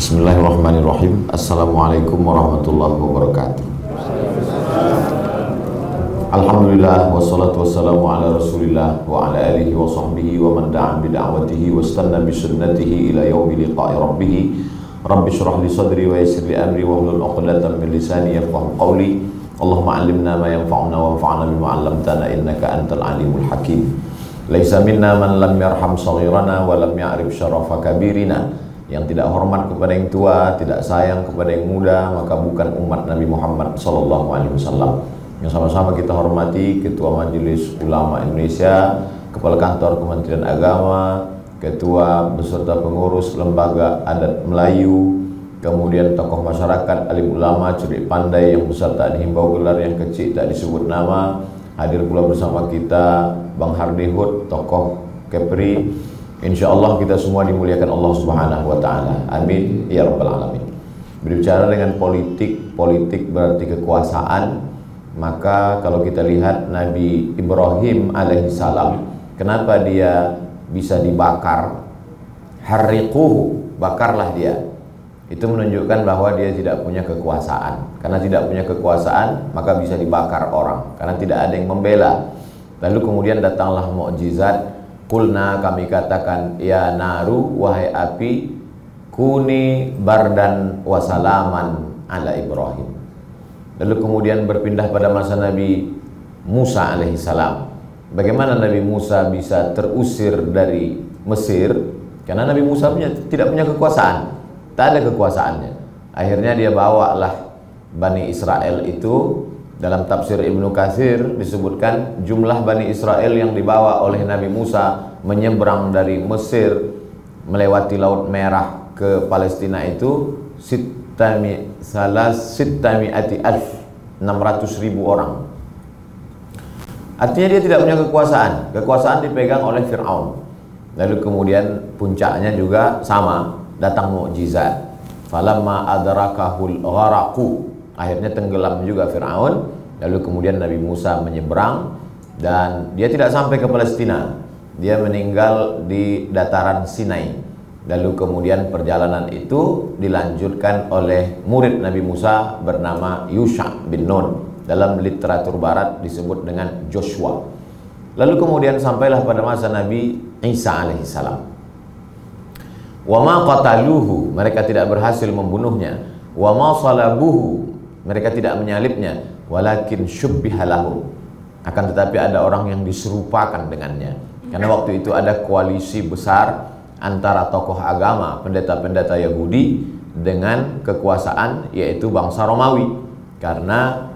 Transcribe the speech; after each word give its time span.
Bismillahirrahmanirrahim 0.00 1.28
Assalamualaikum 1.28 2.24
warahmatullahi 2.24 2.96
wabarakatuh 3.04 3.64
Alhamdulillah 6.32 7.12
wassalatu 7.12 7.60
wassalamu 7.60 8.08
ala 8.08 8.32
rasulillah 8.40 9.04
wa 9.04 9.28
ala 9.28 9.52
alihi 9.52 9.76
wa 9.76 9.84
sahbihi 9.84 10.40
wa 10.40 10.56
man 10.56 10.72
da'an 10.72 11.04
bida'watihi 11.04 11.68
wa 11.68 11.84
stanna 11.84 12.16
bi 12.24 12.32
sunnatihi 12.32 13.12
ila 13.12 13.28
yaumi 13.28 13.60
liqa'i 13.60 14.00
rabbih 14.00 14.64
Rabbi 15.04 15.28
syrah 15.36 15.60
li 15.60 15.68
sadri 15.68 16.08
wa 16.08 16.16
yassir 16.16 16.48
li 16.48 16.56
amri 16.56 16.80
wa 16.80 17.04
hlul 17.04 17.20
'uqdatam 17.20 17.76
min 17.76 17.92
lisani 17.92 18.40
yafqahu 18.40 18.80
qawli 18.80 19.20
Allahumma 19.60 20.00
'allimna 20.00 20.40
ma 20.40 20.48
yanfa'una 20.48 20.96
wa 20.96 21.08
anfa'na 21.20 21.44
bima 21.44 21.76
'allamtana 21.76 22.32
innaka 22.32 22.72
antal 22.72 23.04
alimul 23.04 23.44
hakim 23.52 24.00
Laisa 24.48 24.80
minna 24.80 25.20
man 25.20 25.36
lam 25.36 25.60
yarham 25.60 25.92
saghirana 25.92 26.64
wa 26.64 26.72
lam 26.80 26.96
ya'rif 26.96 27.36
syarafa 27.36 27.84
kabirina 27.84 28.69
yang 28.90 29.06
tidak 29.06 29.30
hormat 29.30 29.70
kepada 29.70 29.92
yang 29.94 30.10
tua, 30.10 30.58
tidak 30.58 30.82
sayang 30.82 31.22
kepada 31.22 31.54
yang 31.54 31.70
muda, 31.70 32.10
maka 32.10 32.34
bukan 32.34 32.74
umat 32.74 33.06
Nabi 33.06 33.22
Muhammad 33.22 33.78
sallallahu 33.78 34.28
alaihi 34.34 34.52
wasallam. 34.58 35.06
Yang 35.40 35.56
sama-sama 35.56 35.94
kita 35.94 36.12
hormati 36.12 36.82
Ketua 36.82 37.24
Majelis 37.24 37.78
Ulama 37.80 38.20
Indonesia, 38.26 39.06
Kepala 39.30 39.56
Kantor 39.56 40.02
Kementerian 40.02 40.42
Agama, 40.42 41.32
Ketua 41.62 42.34
beserta 42.34 42.82
pengurus 42.82 43.38
Lembaga 43.38 44.02
Adat 44.04 44.42
Melayu, 44.44 45.22
kemudian 45.62 46.18
tokoh 46.18 46.42
masyarakat, 46.42 47.08
alim 47.08 47.36
ulama, 47.36 47.78
cerik 47.78 48.10
pandai 48.10 48.58
yang 48.58 48.66
besar 48.66 48.98
tak 48.98 49.16
dihimbau 49.16 49.54
gelar, 49.54 49.78
yang 49.78 49.94
kecil 49.96 50.34
tak 50.34 50.50
disebut 50.50 50.88
nama, 50.90 51.46
hadir 51.78 52.02
pula 52.04 52.26
bersama 52.26 52.66
kita 52.66 53.38
Bang 53.54 53.78
Hardi 53.78 54.10
Hud, 54.10 54.50
tokoh 54.50 55.06
Kepri, 55.30 55.94
Insya 56.40 56.72
Allah 56.72 56.96
kita 56.96 57.20
semua 57.20 57.44
dimuliakan 57.44 57.92
Allah 57.92 58.12
Subhanahu 58.16 58.64
Wa 58.72 58.78
Taala. 58.80 59.14
Amin 59.28 59.84
ya 59.92 60.08
rabbal 60.08 60.24
alamin. 60.24 60.64
Berbicara 61.20 61.68
dengan 61.68 62.00
politik, 62.00 62.72
politik 62.72 63.28
berarti 63.28 63.68
kekuasaan. 63.68 64.72
Maka 65.20 65.84
kalau 65.84 66.00
kita 66.00 66.24
lihat 66.24 66.72
Nabi 66.72 67.36
Ibrahim 67.36 68.16
alaihissalam, 68.16 69.04
kenapa 69.36 69.84
dia 69.84 70.40
bisa 70.72 70.96
dibakar? 70.96 71.84
Harriquhu, 72.64 73.60
bakarlah 73.76 74.32
dia. 74.32 74.64
Itu 75.28 75.44
menunjukkan 75.44 76.08
bahwa 76.08 76.40
dia 76.40 76.56
tidak 76.56 76.80
punya 76.88 77.04
kekuasaan. 77.04 78.00
Karena 78.00 78.16
tidak 78.16 78.48
punya 78.48 78.64
kekuasaan, 78.64 79.52
maka 79.52 79.76
bisa 79.76 80.00
dibakar 80.00 80.48
orang. 80.48 80.96
Karena 80.96 81.14
tidak 81.20 81.38
ada 81.44 81.52
yang 81.52 81.68
membela. 81.68 82.32
Lalu 82.80 82.98
kemudian 83.04 83.44
datanglah 83.44 83.92
mukjizat 83.92 84.79
Kulna 85.10 85.58
kami 85.58 85.90
katakan 85.90 86.62
ya 86.62 86.94
naru 86.94 87.58
wahai 87.58 87.90
api 87.90 88.46
kuni 89.10 89.90
bardan 89.98 90.86
wasalaman 90.86 91.98
ala 92.06 92.38
Ibrahim. 92.38 92.94
Lalu 93.82 93.94
kemudian 93.98 94.46
berpindah 94.46 94.86
pada 94.94 95.10
masa 95.10 95.34
Nabi 95.34 95.90
Musa 96.46 96.94
alaihissalam. 96.94 97.66
Bagaimana 98.14 98.54
Nabi 98.54 98.78
Musa 98.86 99.26
bisa 99.26 99.74
terusir 99.74 100.46
dari 100.46 100.94
Mesir? 101.26 101.74
Karena 102.22 102.46
Nabi 102.46 102.62
Musa 102.62 102.94
punya, 102.94 103.10
tidak 103.26 103.50
punya 103.50 103.66
kekuasaan, 103.66 104.30
tak 104.78 104.94
ada 104.94 105.10
kekuasaannya. 105.10 105.72
Akhirnya 106.14 106.54
dia 106.54 106.70
bawalah 106.70 107.50
Bani 107.90 108.30
Israel 108.30 108.86
itu 108.86 109.46
dalam 109.80 110.04
tafsir 110.04 110.36
Ibnu 110.44 110.76
Katsir 110.76 111.40
disebutkan 111.40 112.20
jumlah 112.28 112.60
Bani 112.68 112.92
Israel 112.92 113.32
yang 113.32 113.56
dibawa 113.56 114.04
oleh 114.04 114.20
Nabi 114.28 114.52
Musa 114.52 115.16
menyeberang 115.24 115.88
dari 115.88 116.20
Mesir 116.20 117.00
melewati 117.48 117.96
Laut 117.96 118.28
Merah 118.28 118.92
ke 118.92 119.24
Palestina 119.24 119.80
itu 119.88 120.36
sitami 120.60 121.80
salas 121.80 122.60
sitami 122.60 123.08
ati 123.08 123.40
alf 123.40 123.80
600 124.20 124.84
ribu 124.84 125.08
orang. 125.08 125.48
Artinya 127.16 127.48
dia 127.56 127.60
tidak 127.64 127.80
punya 127.80 127.96
kekuasaan. 128.04 128.52
Kekuasaan 128.76 129.24
dipegang 129.24 129.64
oleh 129.64 129.84
Fir'aun. 129.88 130.44
Lalu 131.00 131.24
kemudian 131.24 131.96
puncaknya 131.96 132.52
juga 132.52 133.00
sama 133.00 133.64
datang 133.80 134.12
mukjizat. 134.12 134.92
Falamma 135.32 135.88
adrakahul 136.00 136.84
gharaqu 136.84 137.69
akhirnya 138.00 138.32
tenggelam 138.32 138.88
juga 138.88 139.12
Fir'aun. 139.12 139.76
Lalu 140.00 140.18
kemudian 140.24 140.56
Nabi 140.56 140.80
Musa 140.80 141.20
menyeberang 141.20 142.00
dan 142.40 142.96
dia 142.96 143.12
tidak 143.12 143.28
sampai 143.28 143.60
ke 143.60 143.68
Palestina. 143.68 144.40
Dia 144.80 144.96
meninggal 144.96 145.84
di 145.84 146.32
dataran 146.32 146.88
Sinai. 146.88 147.36
Lalu 147.84 148.16
kemudian 148.16 148.72
perjalanan 148.72 149.28
itu 149.28 149.92
dilanjutkan 150.00 150.88
oleh 150.88 151.44
murid 151.44 151.84
Nabi 151.84 152.00
Musa 152.00 152.56
bernama 152.64 153.28
Yusha 153.28 153.76
bin 153.92 154.08
Nun. 154.08 154.48
Dalam 154.64 155.04
literatur 155.04 155.60
barat 155.60 156.00
disebut 156.00 156.48
dengan 156.48 156.88
Joshua. 156.88 157.44
Lalu 158.16 158.40
kemudian 158.40 158.80
sampailah 158.80 159.20
pada 159.20 159.44
masa 159.44 159.68
Nabi 159.68 160.16
Isa 160.40 160.80
alaihissalam. 160.80 161.40
Wa 163.04 163.18
ma 163.20 163.44
qataluhu 163.44 164.32
mereka 164.32 164.64
tidak 164.64 164.88
berhasil 164.88 165.28
membunuhnya. 165.28 166.08
Wa 166.32 166.54
ma 166.56 166.78
salabuhu 166.78 167.69
mereka 168.04 168.32
tidak 168.32 168.56
menyalibnya. 168.56 169.20
Walakin 169.50 170.06
syubbihalahu 170.06 171.02
akan 171.66 171.84
tetapi 171.92 172.16
ada 172.16 172.40
orang 172.46 172.72
yang 172.72 172.80
diserupakan 172.86 173.68
dengannya. 173.68 174.16
Karena 174.48 174.66
waktu 174.72 175.04
itu 175.04 175.12
ada 175.12 175.44
koalisi 175.44 176.00
besar 176.06 176.72
antara 176.98 177.52
tokoh 177.52 177.76
agama 177.76 178.40
pendeta-pendeta 178.40 179.20
Yahudi 179.20 179.84
dengan 180.16 180.80
kekuasaan 180.82 181.70
yaitu 181.76 182.08
bangsa 182.08 182.48
Romawi. 182.48 182.88
Karena 183.40 184.10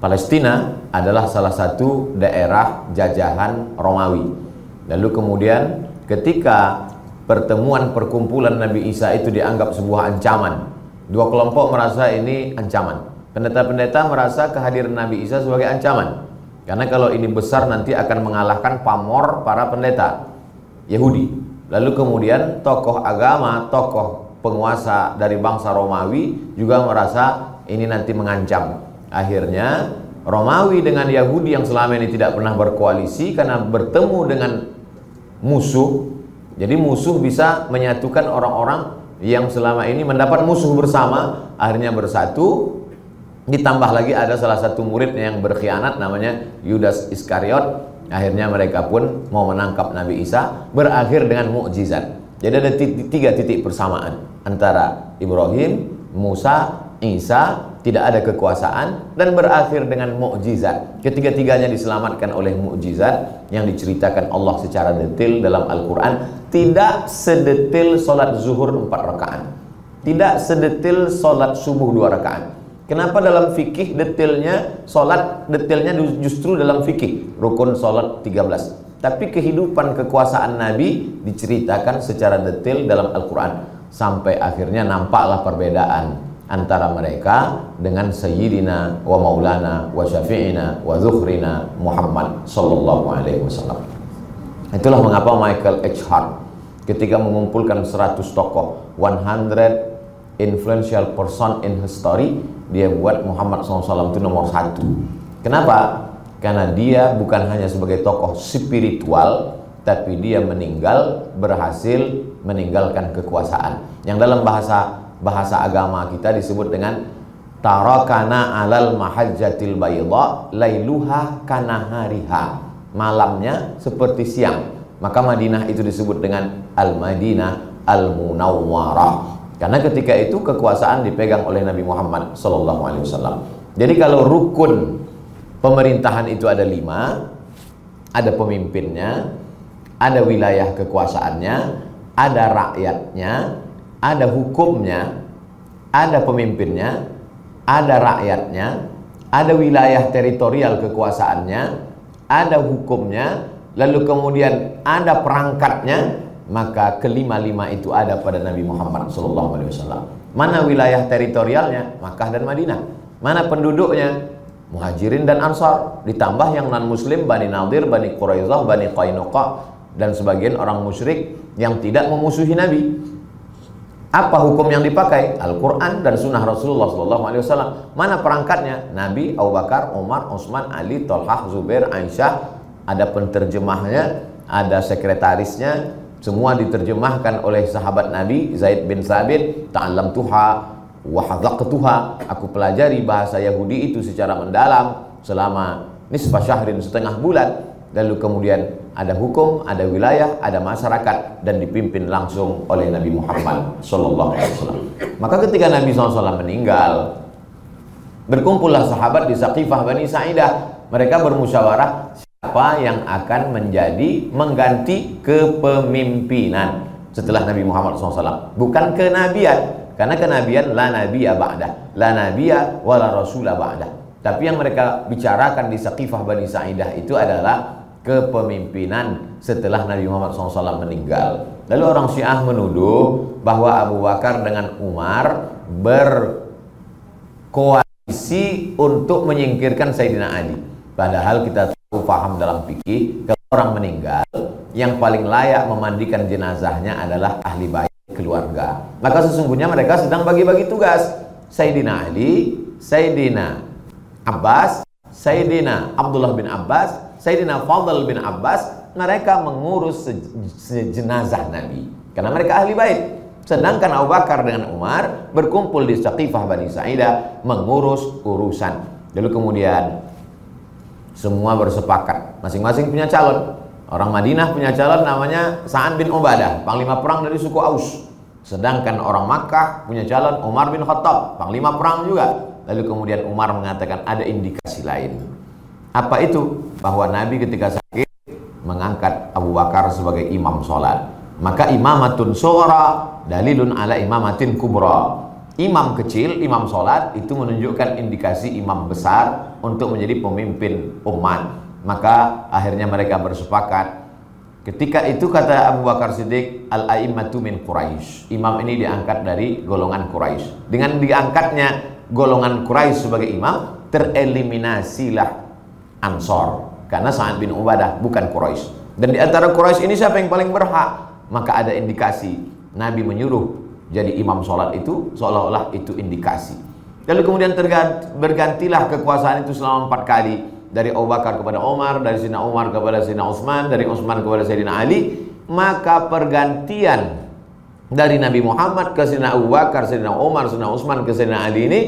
Palestina 0.00 0.80
adalah 0.90 1.28
salah 1.28 1.52
satu 1.52 2.16
daerah 2.16 2.88
jajahan 2.96 3.76
Romawi. 3.76 4.26
Lalu 4.88 5.08
kemudian 5.12 5.86
ketika 6.08 6.90
pertemuan 7.30 7.94
perkumpulan 7.94 8.58
Nabi 8.58 8.90
Isa 8.90 9.14
itu 9.14 9.30
dianggap 9.30 9.76
sebuah 9.76 10.10
ancaman 10.10 10.66
dua 11.06 11.30
kelompok 11.30 11.74
merasa 11.74 12.10
ini 12.10 12.54
ancaman 12.58 13.09
Pendeta-pendeta 13.30 14.10
merasa 14.10 14.50
kehadiran 14.50 14.90
Nabi 14.90 15.22
Isa 15.22 15.38
sebagai 15.38 15.70
ancaman. 15.70 16.26
Karena 16.66 16.86
kalau 16.90 17.14
ini 17.14 17.30
besar 17.30 17.70
nanti 17.70 17.94
akan 17.94 18.18
mengalahkan 18.26 18.82
pamor 18.82 19.46
para 19.46 19.70
pendeta 19.70 20.26
Yahudi. 20.90 21.30
Lalu 21.70 21.90
kemudian 21.94 22.62
tokoh 22.66 23.06
agama, 23.06 23.70
tokoh 23.70 24.34
penguasa 24.42 25.14
dari 25.14 25.38
bangsa 25.38 25.70
Romawi 25.70 26.54
juga 26.58 26.82
merasa 26.82 27.54
ini 27.70 27.86
nanti 27.86 28.10
mengancam. 28.10 28.82
Akhirnya 29.14 29.94
Romawi 30.26 30.82
dengan 30.82 31.06
Yahudi 31.06 31.54
yang 31.54 31.62
selama 31.62 31.94
ini 31.94 32.10
tidak 32.10 32.34
pernah 32.34 32.58
berkoalisi 32.58 33.38
karena 33.38 33.62
bertemu 33.62 34.20
dengan 34.26 34.52
musuh. 35.38 36.10
Jadi 36.58 36.74
musuh 36.74 37.22
bisa 37.22 37.70
menyatukan 37.70 38.26
orang-orang 38.26 39.00
yang 39.22 39.46
selama 39.48 39.86
ini 39.86 40.02
mendapat 40.02 40.44
musuh 40.44 40.74
bersama, 40.74 41.52
akhirnya 41.56 41.92
bersatu 41.94 42.79
Ditambah 43.48 43.90
lagi 43.96 44.12
ada 44.12 44.36
salah 44.36 44.60
satu 44.60 44.84
murid 44.84 45.16
yang 45.16 45.40
berkhianat 45.40 45.96
namanya 45.96 46.44
Yudas 46.60 47.08
Iskariot. 47.08 47.88
Akhirnya 48.12 48.50
mereka 48.52 48.84
pun 48.84 49.24
mau 49.32 49.48
menangkap 49.48 49.96
Nabi 49.96 50.20
Isa 50.20 50.68
berakhir 50.76 51.24
dengan 51.24 51.48
mukjizat. 51.54 52.20
Jadi 52.42 52.54
ada 52.56 52.70
tiga 53.08 53.30
titik 53.32 53.64
persamaan 53.64 54.20
antara 54.44 55.16
Ibrahim, 55.22 55.88
Musa, 56.12 56.84
Isa 57.00 57.72
tidak 57.80 58.12
ada 58.12 58.20
kekuasaan 58.20 59.16
dan 59.16 59.32
berakhir 59.32 59.88
dengan 59.88 60.20
mukjizat. 60.20 61.00
Ketiga-tiganya 61.00 61.70
diselamatkan 61.72 62.28
oleh 62.36 62.52
mukjizat 62.52 63.48
yang 63.48 63.64
diceritakan 63.64 64.28
Allah 64.28 64.60
secara 64.60 64.90
detail 64.92 65.40
dalam 65.40 65.64
Al-Qur'an, 65.64 66.44
tidak 66.52 67.08
sedetil 67.08 67.96
solat 67.96 68.36
zuhur 68.42 68.84
empat 68.84 69.00
rakaat. 69.16 69.42
Tidak 70.04 70.34
sedetil 70.40 71.08
solat 71.08 71.56
subuh 71.56 71.92
dua 71.92 72.08
rakaat 72.20 72.59
Kenapa 72.90 73.22
dalam 73.22 73.54
fikih 73.54 73.94
detailnya 73.94 74.82
solat 74.82 75.46
detailnya 75.46 75.94
justru 76.18 76.58
dalam 76.58 76.82
fikih 76.82 77.38
rukun 77.38 77.78
solat 77.78 78.26
13. 78.26 78.98
Tapi 78.98 79.30
kehidupan 79.30 79.94
kekuasaan 79.94 80.58
Nabi 80.58 81.22
diceritakan 81.22 82.02
secara 82.02 82.42
detail 82.42 82.90
dalam 82.90 83.14
Al-Quran 83.14 83.62
sampai 83.94 84.42
akhirnya 84.42 84.82
nampaklah 84.82 85.46
perbedaan 85.46 86.18
antara 86.50 86.90
mereka 86.90 87.62
dengan 87.78 88.10
Sayyidina 88.10 89.06
wa 89.06 89.16
Maulana 89.22 89.94
wa 89.94 90.02
Syafi'ina 90.02 90.82
wa 90.82 90.98
Zuhrina 90.98 91.70
Muhammad 91.78 92.42
Sallallahu 92.42 93.06
Alaihi 93.06 93.38
Wasallam. 93.38 93.86
Itulah 94.74 94.98
mengapa 94.98 95.38
Michael 95.38 95.78
H. 95.86 96.10
Hart 96.10 96.42
ketika 96.90 97.22
mengumpulkan 97.22 97.86
100 97.86 98.18
tokoh 98.34 98.82
100 98.98 100.42
influential 100.42 101.14
person 101.14 101.62
in 101.62 101.78
history 101.86 102.42
dia 102.70 102.86
buat 102.90 103.26
Muhammad 103.26 103.66
SAW 103.66 104.14
itu 104.14 104.22
nomor 104.22 104.50
satu. 104.50 104.82
Kenapa? 105.42 106.10
Karena 106.40 106.72
dia 106.72 107.12
bukan 107.18 107.50
hanya 107.50 107.68
sebagai 107.68 108.00
tokoh 108.00 108.38
spiritual, 108.38 109.60
tapi 109.84 110.16
dia 110.18 110.40
meninggal 110.40 111.30
berhasil 111.36 112.24
meninggalkan 112.46 113.12
kekuasaan. 113.12 113.84
Yang 114.08 114.18
dalam 114.24 114.40
bahasa 114.46 115.00
bahasa 115.20 115.60
agama 115.60 116.08
kita 116.08 116.32
disebut 116.32 116.72
dengan 116.72 117.04
tarakana 117.60 118.64
alal 118.64 118.96
mahajjatil 118.96 119.76
bayda 119.76 120.48
lailuha 120.56 121.44
kanahariha 121.44 122.44
malamnya 122.96 123.76
seperti 123.76 124.24
siang 124.24 124.80
maka 125.00 125.20
Madinah 125.20 125.68
itu 125.68 125.84
disebut 125.84 126.24
dengan 126.24 126.72
Al-Madinah 126.76 127.84
Al-Munawwarah 127.84 129.39
karena 129.60 129.78
ketika 129.84 130.16
itu 130.16 130.40
kekuasaan 130.40 131.04
dipegang 131.04 131.44
oleh 131.44 131.60
Nabi 131.60 131.84
Muhammad 131.84 132.32
Wasallam. 133.04 133.44
Jadi 133.76 133.94
kalau 134.00 134.24
rukun 134.24 135.04
pemerintahan 135.60 136.26
itu 136.32 136.48
ada 136.48 136.64
lima 136.64 137.30
ada 138.10 138.30
pemimpinnya 138.34 139.36
ada 140.00 140.24
wilayah 140.24 140.72
kekuasaannya 140.74 141.56
ada 142.16 142.44
rakyatnya 142.50 143.32
ada 144.00 144.26
hukumnya 144.26 145.28
ada 145.92 146.24
pemimpinnya 146.24 147.20
ada 147.70 147.96
rakyatnya, 148.02 148.66
ada 149.30 149.52
wilayah 149.54 150.10
teritorial 150.10 150.82
kekuasaannya, 150.82 151.62
ada 152.26 152.58
hukumnya, 152.58 153.54
lalu 153.78 154.02
kemudian 154.02 154.82
ada 154.82 155.22
perangkatnya, 155.22 156.29
maka 156.50 156.98
kelima-lima 156.98 157.70
itu 157.70 157.94
ada 157.94 158.18
pada 158.18 158.42
Nabi 158.42 158.66
Muhammad 158.66 159.06
SAW. 159.14 159.62
Mana 160.34 160.66
wilayah 160.66 161.06
teritorialnya? 161.06 162.02
Makkah 162.02 162.34
dan 162.34 162.42
Madinah. 162.42 162.80
Mana 163.22 163.46
penduduknya? 163.46 164.34
Muhajirin 164.74 165.26
dan 165.26 165.38
Ansar. 165.38 166.02
Ditambah 166.02 166.54
yang 166.54 166.66
non-muslim, 166.66 167.30
Bani 167.30 167.46
Nadir, 167.46 167.86
Bani 167.86 168.18
Quraizah, 168.18 168.66
Bani 168.66 168.90
Qainuqa, 168.90 169.44
dan 169.94 170.10
sebagian 170.10 170.58
orang 170.58 170.82
musyrik 170.82 171.38
yang 171.54 171.78
tidak 171.78 172.10
memusuhi 172.10 172.54
Nabi. 172.58 172.98
Apa 174.10 174.42
hukum 174.42 174.66
yang 174.74 174.82
dipakai? 174.82 175.38
Al-Quran 175.38 176.02
dan 176.02 176.18
Sunnah 176.18 176.42
Rasulullah 176.42 176.90
SAW. 176.90 177.94
Mana 177.94 178.18
perangkatnya? 178.18 178.90
Nabi, 178.90 179.38
Abu 179.38 179.54
Bakar, 179.54 179.94
Umar, 179.94 180.26
Utsman, 180.34 180.66
Ali, 180.74 181.06
Tolhah, 181.06 181.46
Zubair, 181.46 181.86
Aisyah. 181.94 182.58
Ada 182.90 183.06
penterjemahnya, 183.14 184.26
ada 184.50 184.82
sekretarisnya. 184.82 185.99
Semua 186.20 186.52
diterjemahkan 186.52 187.40
oleh 187.40 187.64
sahabat 187.64 188.12
Nabi 188.12 188.52
Zaid 188.52 188.84
bin 188.84 189.00
Sabit. 189.00 189.72
Ta'alam 189.72 190.12
tuha, 190.12 190.76
tuha. 191.64 191.96
Aku 192.28 192.52
pelajari 192.52 193.00
bahasa 193.00 193.40
Yahudi 193.40 193.88
itu 193.88 194.04
secara 194.04 194.36
mendalam 194.36 195.16
selama 195.24 195.88
nisbah 196.12 196.44
syahrin 196.44 196.76
setengah 196.76 197.16
bulan. 197.16 197.72
Lalu 197.96 198.20
kemudian 198.20 198.60
ada 198.94 199.16
hukum, 199.16 199.64
ada 199.64 199.82
wilayah, 199.88 200.38
ada 200.44 200.60
masyarakat 200.60 201.42
dan 201.42 201.56
dipimpin 201.58 202.06
langsung 202.06 202.68
oleh 202.68 202.92
Nabi 202.92 203.10
Muhammad 203.16 203.80
sallallahu 203.82 204.36
alaihi 204.36 204.52
wasallam. 204.54 204.80
Maka 205.18 205.36
ketika 205.48 205.66
Nabi 205.72 205.90
SAW 205.90 206.38
meninggal, 206.38 206.92
berkumpullah 208.28 208.86
sahabat 208.86 209.26
di 209.26 209.34
Saqifah 209.34 209.80
Bani 209.82 210.04
Sa'idah. 210.04 210.84
Mereka 210.90 211.22
bermusyawarah 211.22 212.18
siapa 212.50 212.82
yang 212.82 213.06
akan 213.06 213.54
menjadi 213.54 214.26
mengganti 214.34 215.22
kepemimpinan 215.22 216.82
setelah 217.14 217.46
Nabi 217.46 217.62
Muhammad 217.62 217.94
SAW. 217.94 218.58
Bukan 218.58 218.98
kenabian, 218.98 219.86
karena 219.94 220.18
kenabian 220.18 220.74
la 220.74 220.90
nabiya 220.90 221.38
ba'da, 221.38 221.94
la 221.94 222.10
nabiya 222.10 222.82
wala 222.82 223.14
rasula 223.14 223.54
ba'da. 223.54 223.86
Tapi 224.18 224.50
yang 224.50 224.58
mereka 224.58 225.06
bicarakan 225.06 225.70
di 225.70 225.78
Saqifah 225.78 226.26
Bani 226.26 226.42
Sa'idah 226.42 226.90
itu 226.98 227.14
adalah 227.14 227.86
kepemimpinan 228.02 229.38
setelah 229.38 229.86
Nabi 229.86 230.10
Muhammad 230.10 230.34
SAW 230.34 230.82
meninggal. 230.82 231.46
Lalu 231.70 231.84
orang 231.86 232.10
Syiah 232.10 232.42
menuduh 232.42 233.36
bahwa 233.46 233.78
Abu 233.78 234.02
Bakar 234.02 234.42
dengan 234.42 234.74
Umar 234.82 235.54
berkoalisi 237.54 238.74
untuk 238.74 239.30
menyingkirkan 239.30 239.94
Sayyidina 239.94 240.34
Ali. 240.34 240.58
Padahal 240.98 241.46
kita 241.46 241.78
tahu 241.90 242.06
paham 242.06 242.38
dalam 242.38 242.62
fikih 242.70 243.26
kalau 243.26 243.46
orang 243.50 243.70
meninggal 243.82 244.22
yang 244.78 245.02
paling 245.02 245.26
layak 245.26 245.66
memandikan 245.66 246.22
jenazahnya 246.30 246.94
adalah 246.94 247.42
ahli 247.42 247.66
bait 247.66 247.90
keluarga. 248.14 248.86
Maka 249.02 249.26
sesungguhnya 249.26 249.66
mereka 249.66 249.98
sedang 249.98 250.22
bagi-bagi 250.22 250.70
tugas. 250.70 251.02
Sayyidina 251.50 252.06
Ali, 252.06 252.62
Sayyidina 252.78 253.66
Abbas, 254.22 254.86
Sayyidina 255.10 255.98
Abdullah 255.98 256.38
bin 256.38 256.46
Abbas, 256.46 256.94
Sayyidina 257.18 257.66
Fadl 257.66 258.06
bin 258.06 258.22
Abbas 258.22 258.94
mereka 258.94 259.42
mengurus 259.42 260.06
jenazah 260.94 261.50
Nabi 261.50 261.90
karena 262.14 262.30
mereka 262.30 262.62
ahli 262.62 262.78
bait. 262.78 263.18
Sedangkan 263.42 263.90
Abu 263.90 264.14
Bakar 264.14 264.46
dengan 264.46 264.70
Umar 264.70 265.34
berkumpul 265.34 265.90
di 265.90 265.98
Saqifah 265.98 266.46
Bani 266.46 266.70
Sa'idah 266.70 267.42
mengurus 267.42 268.22
urusan. 268.22 268.78
Lalu 269.10 269.28
kemudian 269.34 270.06
semua 271.20 271.52
bersepakat, 271.52 272.40
masing-masing 272.40 272.88
punya 272.88 273.04
calon. 273.04 273.60
Orang 273.92 274.08
Madinah 274.08 274.56
punya 274.56 274.72
calon 274.72 275.04
namanya 275.04 275.60
Sa'ad 275.68 276.00
bin 276.00 276.08
Ubadah, 276.08 276.64
panglima 276.64 277.04
perang 277.04 277.28
dari 277.28 277.36
suku 277.36 277.60
Aus. 277.60 278.08
Sedangkan 278.40 278.96
orang 278.96 279.28
Makkah 279.28 279.84
punya 279.84 280.08
calon 280.08 280.40
Umar 280.48 280.72
bin 280.72 280.80
Khattab, 280.80 281.36
panglima 281.36 281.76
perang 281.76 282.08
juga. 282.08 282.56
Lalu 282.64 282.88
kemudian 282.88 283.20
Umar 283.28 283.52
mengatakan 283.52 284.00
ada 284.08 284.24
indikasi 284.24 284.80
lain. 284.80 285.20
Apa 285.92 286.24
itu? 286.24 286.72
Bahwa 286.80 287.04
Nabi 287.12 287.36
ketika 287.36 287.76
sakit 287.76 288.08
mengangkat 288.64 289.34
Abu 289.36 289.52
Bakar 289.52 289.92
sebagai 289.92 290.24
imam 290.24 290.64
sholat. 290.64 291.04
Maka 291.42 291.68
imamatun 291.68 292.32
suara 292.32 293.20
dalilun 293.28 293.76
ala 293.76 294.00
imamatin 294.00 294.56
kubra. 294.56 295.28
Imam 295.60 295.92
kecil, 295.92 296.40
imam 296.40 296.64
sholat 296.64 297.12
itu 297.20 297.36
menunjukkan 297.36 298.00
indikasi 298.00 298.56
imam 298.56 298.88
besar 298.88 299.60
untuk 299.60 299.92
menjadi 299.92 300.16
pemimpin 300.24 301.04
umat. 301.04 301.60
Maka 301.84 302.48
akhirnya 302.48 302.88
mereka 302.88 303.20
bersepakat 303.20 304.00
Ketika 304.60 305.08
itu 305.08 305.24
kata 305.32 305.72
Abu 305.72 305.88
Bakar 305.88 306.12
Siddiq 306.12 306.68
Al-a'immatu 306.68 307.40
min 307.40 307.64
Quraisy. 307.64 308.28
Imam 308.28 308.60
ini 308.60 308.84
diangkat 308.84 309.24
dari 309.24 309.64
golongan 309.64 310.12
Quraisy. 310.12 310.68
Dengan 310.68 311.00
diangkatnya 311.00 311.68
golongan 312.12 312.68
Quraisy 312.68 313.08
sebagai 313.08 313.32
imam, 313.32 313.88
tereliminasilah 313.88 315.48
Ansor 316.04 316.76
karena 316.92 317.08
Sa'ad 317.08 317.40
bin 317.40 317.56
Ubadah 317.56 318.04
bukan 318.04 318.28
Quraisy. 318.28 319.00
Dan 319.00 319.16
di 319.16 319.18
antara 319.18 319.48
Quraisy 319.56 319.88
ini 319.88 319.96
siapa 319.96 320.20
yang 320.20 320.28
paling 320.28 320.52
berhak? 320.52 321.08
Maka 321.32 321.64
ada 321.64 321.72
indikasi 321.72 322.36
Nabi 322.76 323.00
menyuruh 323.00 323.59
jadi 323.90 324.14
imam 324.22 324.46
sholat 324.46 324.78
itu 324.78 325.10
seolah-olah 325.18 325.74
itu 325.74 325.98
indikasi. 325.98 326.54
Lalu 327.10 327.26
kemudian 327.26 327.52
bergantilah 328.18 328.86
kekuasaan 328.86 329.42
itu 329.42 329.58
selama 329.58 329.90
empat 329.90 330.02
kali 330.06 330.34
dari 330.70 330.94
Abu 330.94 331.10
Bakar 331.10 331.42
kepada 331.42 331.58
Umar, 331.58 331.98
dari 331.98 332.22
Sina 332.22 332.38
Umar 332.38 332.70
kepada 332.70 333.02
Sina 333.02 333.26
Utsman, 333.26 333.66
dari 333.66 333.82
Utsman 333.90 334.22
kepada 334.22 334.46
Sayyidina 334.46 334.72
Ali, 334.78 335.26
maka 335.50 336.06
pergantian 336.06 337.26
dari 337.90 338.22
Nabi 338.22 338.38
Muhammad 338.38 338.94
ke 338.94 339.02
Sina 339.10 339.34
Abu 339.34 339.50
Bakar, 339.50 339.90
Sayyidina 339.90 340.14
Umar, 340.14 340.46
Sina 340.46 340.70
Utsman 340.70 341.02
ke 341.02 341.10
Sayyidina 341.10 341.42
Ali 341.42 341.60
ini 341.66 341.80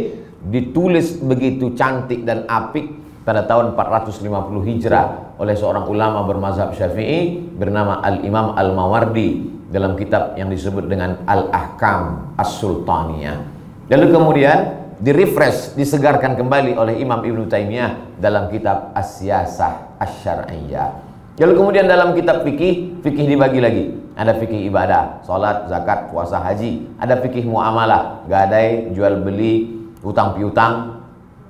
ditulis 0.43 1.23
begitu 1.23 1.71
cantik 1.79 2.26
dan 2.26 2.43
apik 2.50 2.91
pada 3.23 3.47
tahun 3.47 3.79
450 3.79 4.26
Hijrah 4.67 5.38
oleh 5.38 5.55
seorang 5.55 5.87
ulama 5.87 6.26
bermazhab 6.26 6.75
Syafi'i 6.75 7.38
bernama 7.55 8.03
Al-Imam 8.03 8.59
Al-Mawardi 8.59 9.62
dalam 9.73 9.97
kitab 9.97 10.37
yang 10.37 10.52
disebut 10.52 10.85
dengan 10.85 11.25
Al-Ahkam 11.25 12.37
As-Sultaniyah. 12.37 13.41
Lalu 13.88 14.07
kemudian 14.12 14.59
direfresh, 15.00 15.75
disegarkan 15.75 16.37
kembali 16.38 16.76
oleh 16.79 17.00
Imam 17.00 17.25
Ibn 17.25 17.49
Taimiyah 17.49 18.21
dalam 18.21 18.52
kitab 18.52 18.93
As-Siyasah 18.95 19.99
Asy-Syar'iyyah. 19.99 21.11
Lalu 21.41 21.52
kemudian 21.57 21.88
dalam 21.88 22.12
kitab 22.12 22.45
fikih, 22.45 23.00
fikih 23.00 23.26
dibagi 23.26 23.59
lagi. 23.59 23.85
Ada 24.12 24.37
fikih 24.37 24.69
ibadah, 24.69 25.25
salat, 25.25 25.67
zakat, 25.73 26.12
puasa, 26.12 26.37
haji. 26.38 26.85
Ada 27.00 27.19
fikih 27.25 27.49
muamalah, 27.49 28.29
gadai, 28.29 28.93
jual 28.93 29.25
beli, 29.25 29.88
utang 30.05 30.37
piutang, 30.37 31.00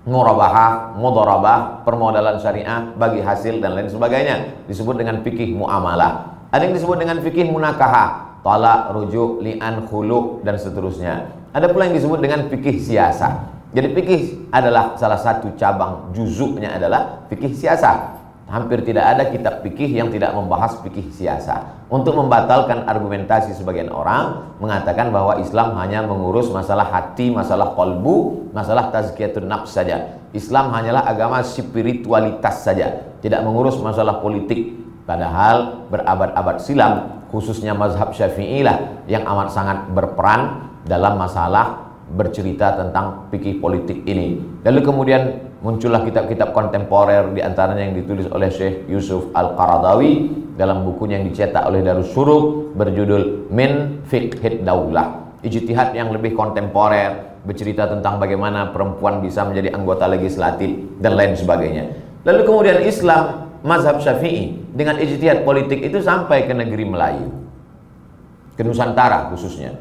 murabahah, 0.07 0.95
mudharabah, 0.95 1.83
permodalan 1.83 2.39
syariah 2.39 2.95
bagi 2.95 3.21
hasil 3.21 3.59
dan 3.59 3.75
lain 3.75 3.91
sebagainya. 3.91 4.65
Disebut 4.71 4.95
dengan 4.97 5.21
fikih 5.27 5.53
muamalah. 5.59 6.32
Ada 6.53 6.69
yang 6.69 6.77
disebut 6.77 7.01
dengan 7.01 7.17
fikih 7.25 7.49
munakaha, 7.49 8.37
talak, 8.45 8.93
rujuk, 8.93 9.41
li'an, 9.41 9.89
khulu 9.89 10.45
dan 10.45 10.61
seterusnya. 10.61 11.33
Ada 11.57 11.73
pula 11.73 11.89
yang 11.89 11.97
disebut 11.97 12.21
dengan 12.21 12.45
fikih 12.53 12.77
siasa. 12.77 13.49
Jadi 13.73 13.97
fikih 13.97 14.21
adalah 14.53 14.93
salah 15.01 15.17
satu 15.17 15.57
cabang 15.57 16.13
juzuknya 16.13 16.77
adalah 16.77 17.25
fikih 17.33 17.57
siasa. 17.57 18.21
Hampir 18.53 18.85
tidak 18.85 19.17
ada 19.17 19.33
kitab 19.33 19.65
fikih 19.65 19.97
yang 19.97 20.13
tidak 20.13 20.37
membahas 20.37 20.77
fikih 20.85 21.09
siasa. 21.09 21.89
Untuk 21.89 22.21
membatalkan 22.21 22.85
argumentasi 22.85 23.57
sebagian 23.57 23.89
orang 23.89 24.53
mengatakan 24.61 25.09
bahwa 25.09 25.41
Islam 25.41 25.73
hanya 25.81 26.05
mengurus 26.05 26.53
masalah 26.53 26.85
hati, 26.85 27.33
masalah 27.33 27.73
kolbu, 27.73 28.53
masalah 28.53 28.93
tazkiyatun 28.93 29.49
nafs 29.49 29.73
saja. 29.73 30.21
Islam 30.37 30.69
hanyalah 30.69 31.09
agama 31.09 31.41
spiritualitas 31.41 32.61
saja, 32.61 33.09
tidak 33.25 33.41
mengurus 33.41 33.81
masalah 33.81 34.21
politik. 34.21 34.82
Padahal 35.03 35.87
berabad-abad 35.91 36.63
silam, 36.63 37.25
khususnya 37.35 37.75
mazhab 37.75 38.15
syafi'i 38.15 38.63
lah 38.63 39.03
yang 39.11 39.27
amat 39.27 39.51
sangat 39.51 39.79
berperan 39.91 40.71
dalam 40.87 41.19
masalah 41.19 41.91
bercerita 42.13 42.77
tentang 42.77 43.27
fikih 43.33 43.59
politik 43.59 44.05
ini. 44.05 44.39
Lalu 44.63 44.81
kemudian 44.85 45.23
muncullah 45.65 46.05
kitab-kitab 46.05 46.53
kontemporer 46.53 47.33
di 47.33 47.41
antaranya 47.41 47.89
yang 47.89 47.97
ditulis 47.97 48.29
oleh 48.29 48.53
Syekh 48.53 48.85
Yusuf 48.87 49.33
Al-Qaradawi 49.33 50.29
dalam 50.59 50.85
bukunya 50.85 51.19
yang 51.19 51.33
dicetak 51.33 51.65
oleh 51.65 51.81
Darussuruk 51.81 52.77
berjudul 52.77 53.49
Min 53.49 54.05
Fiqhid 54.05 54.67
Daulah. 54.67 55.41
Ijtihad 55.43 55.97
yang 55.97 56.15
lebih 56.15 56.39
kontemporer 56.39 57.41
bercerita 57.43 57.91
tentang 57.91 58.23
bagaimana 58.23 58.71
perempuan 58.71 59.19
bisa 59.19 59.43
menjadi 59.43 59.75
anggota 59.75 60.07
legislatif 60.07 60.79
dan 61.03 61.19
lain 61.19 61.35
sebagainya. 61.35 61.91
Lalu 62.23 62.41
kemudian 62.47 62.79
Islam 62.87 63.51
mazhab 63.63 64.03
Syafi'i 64.03 64.59
dengan 64.75 64.99
ijtihad 64.99 65.45
politik 65.47 65.83
itu 65.83 66.03
sampai 66.03 66.47
ke 66.47 66.55
negeri 66.55 66.85
Melayu. 66.87 67.31
Ke 68.59 68.65
Nusantara 68.67 69.31
khususnya. 69.33 69.73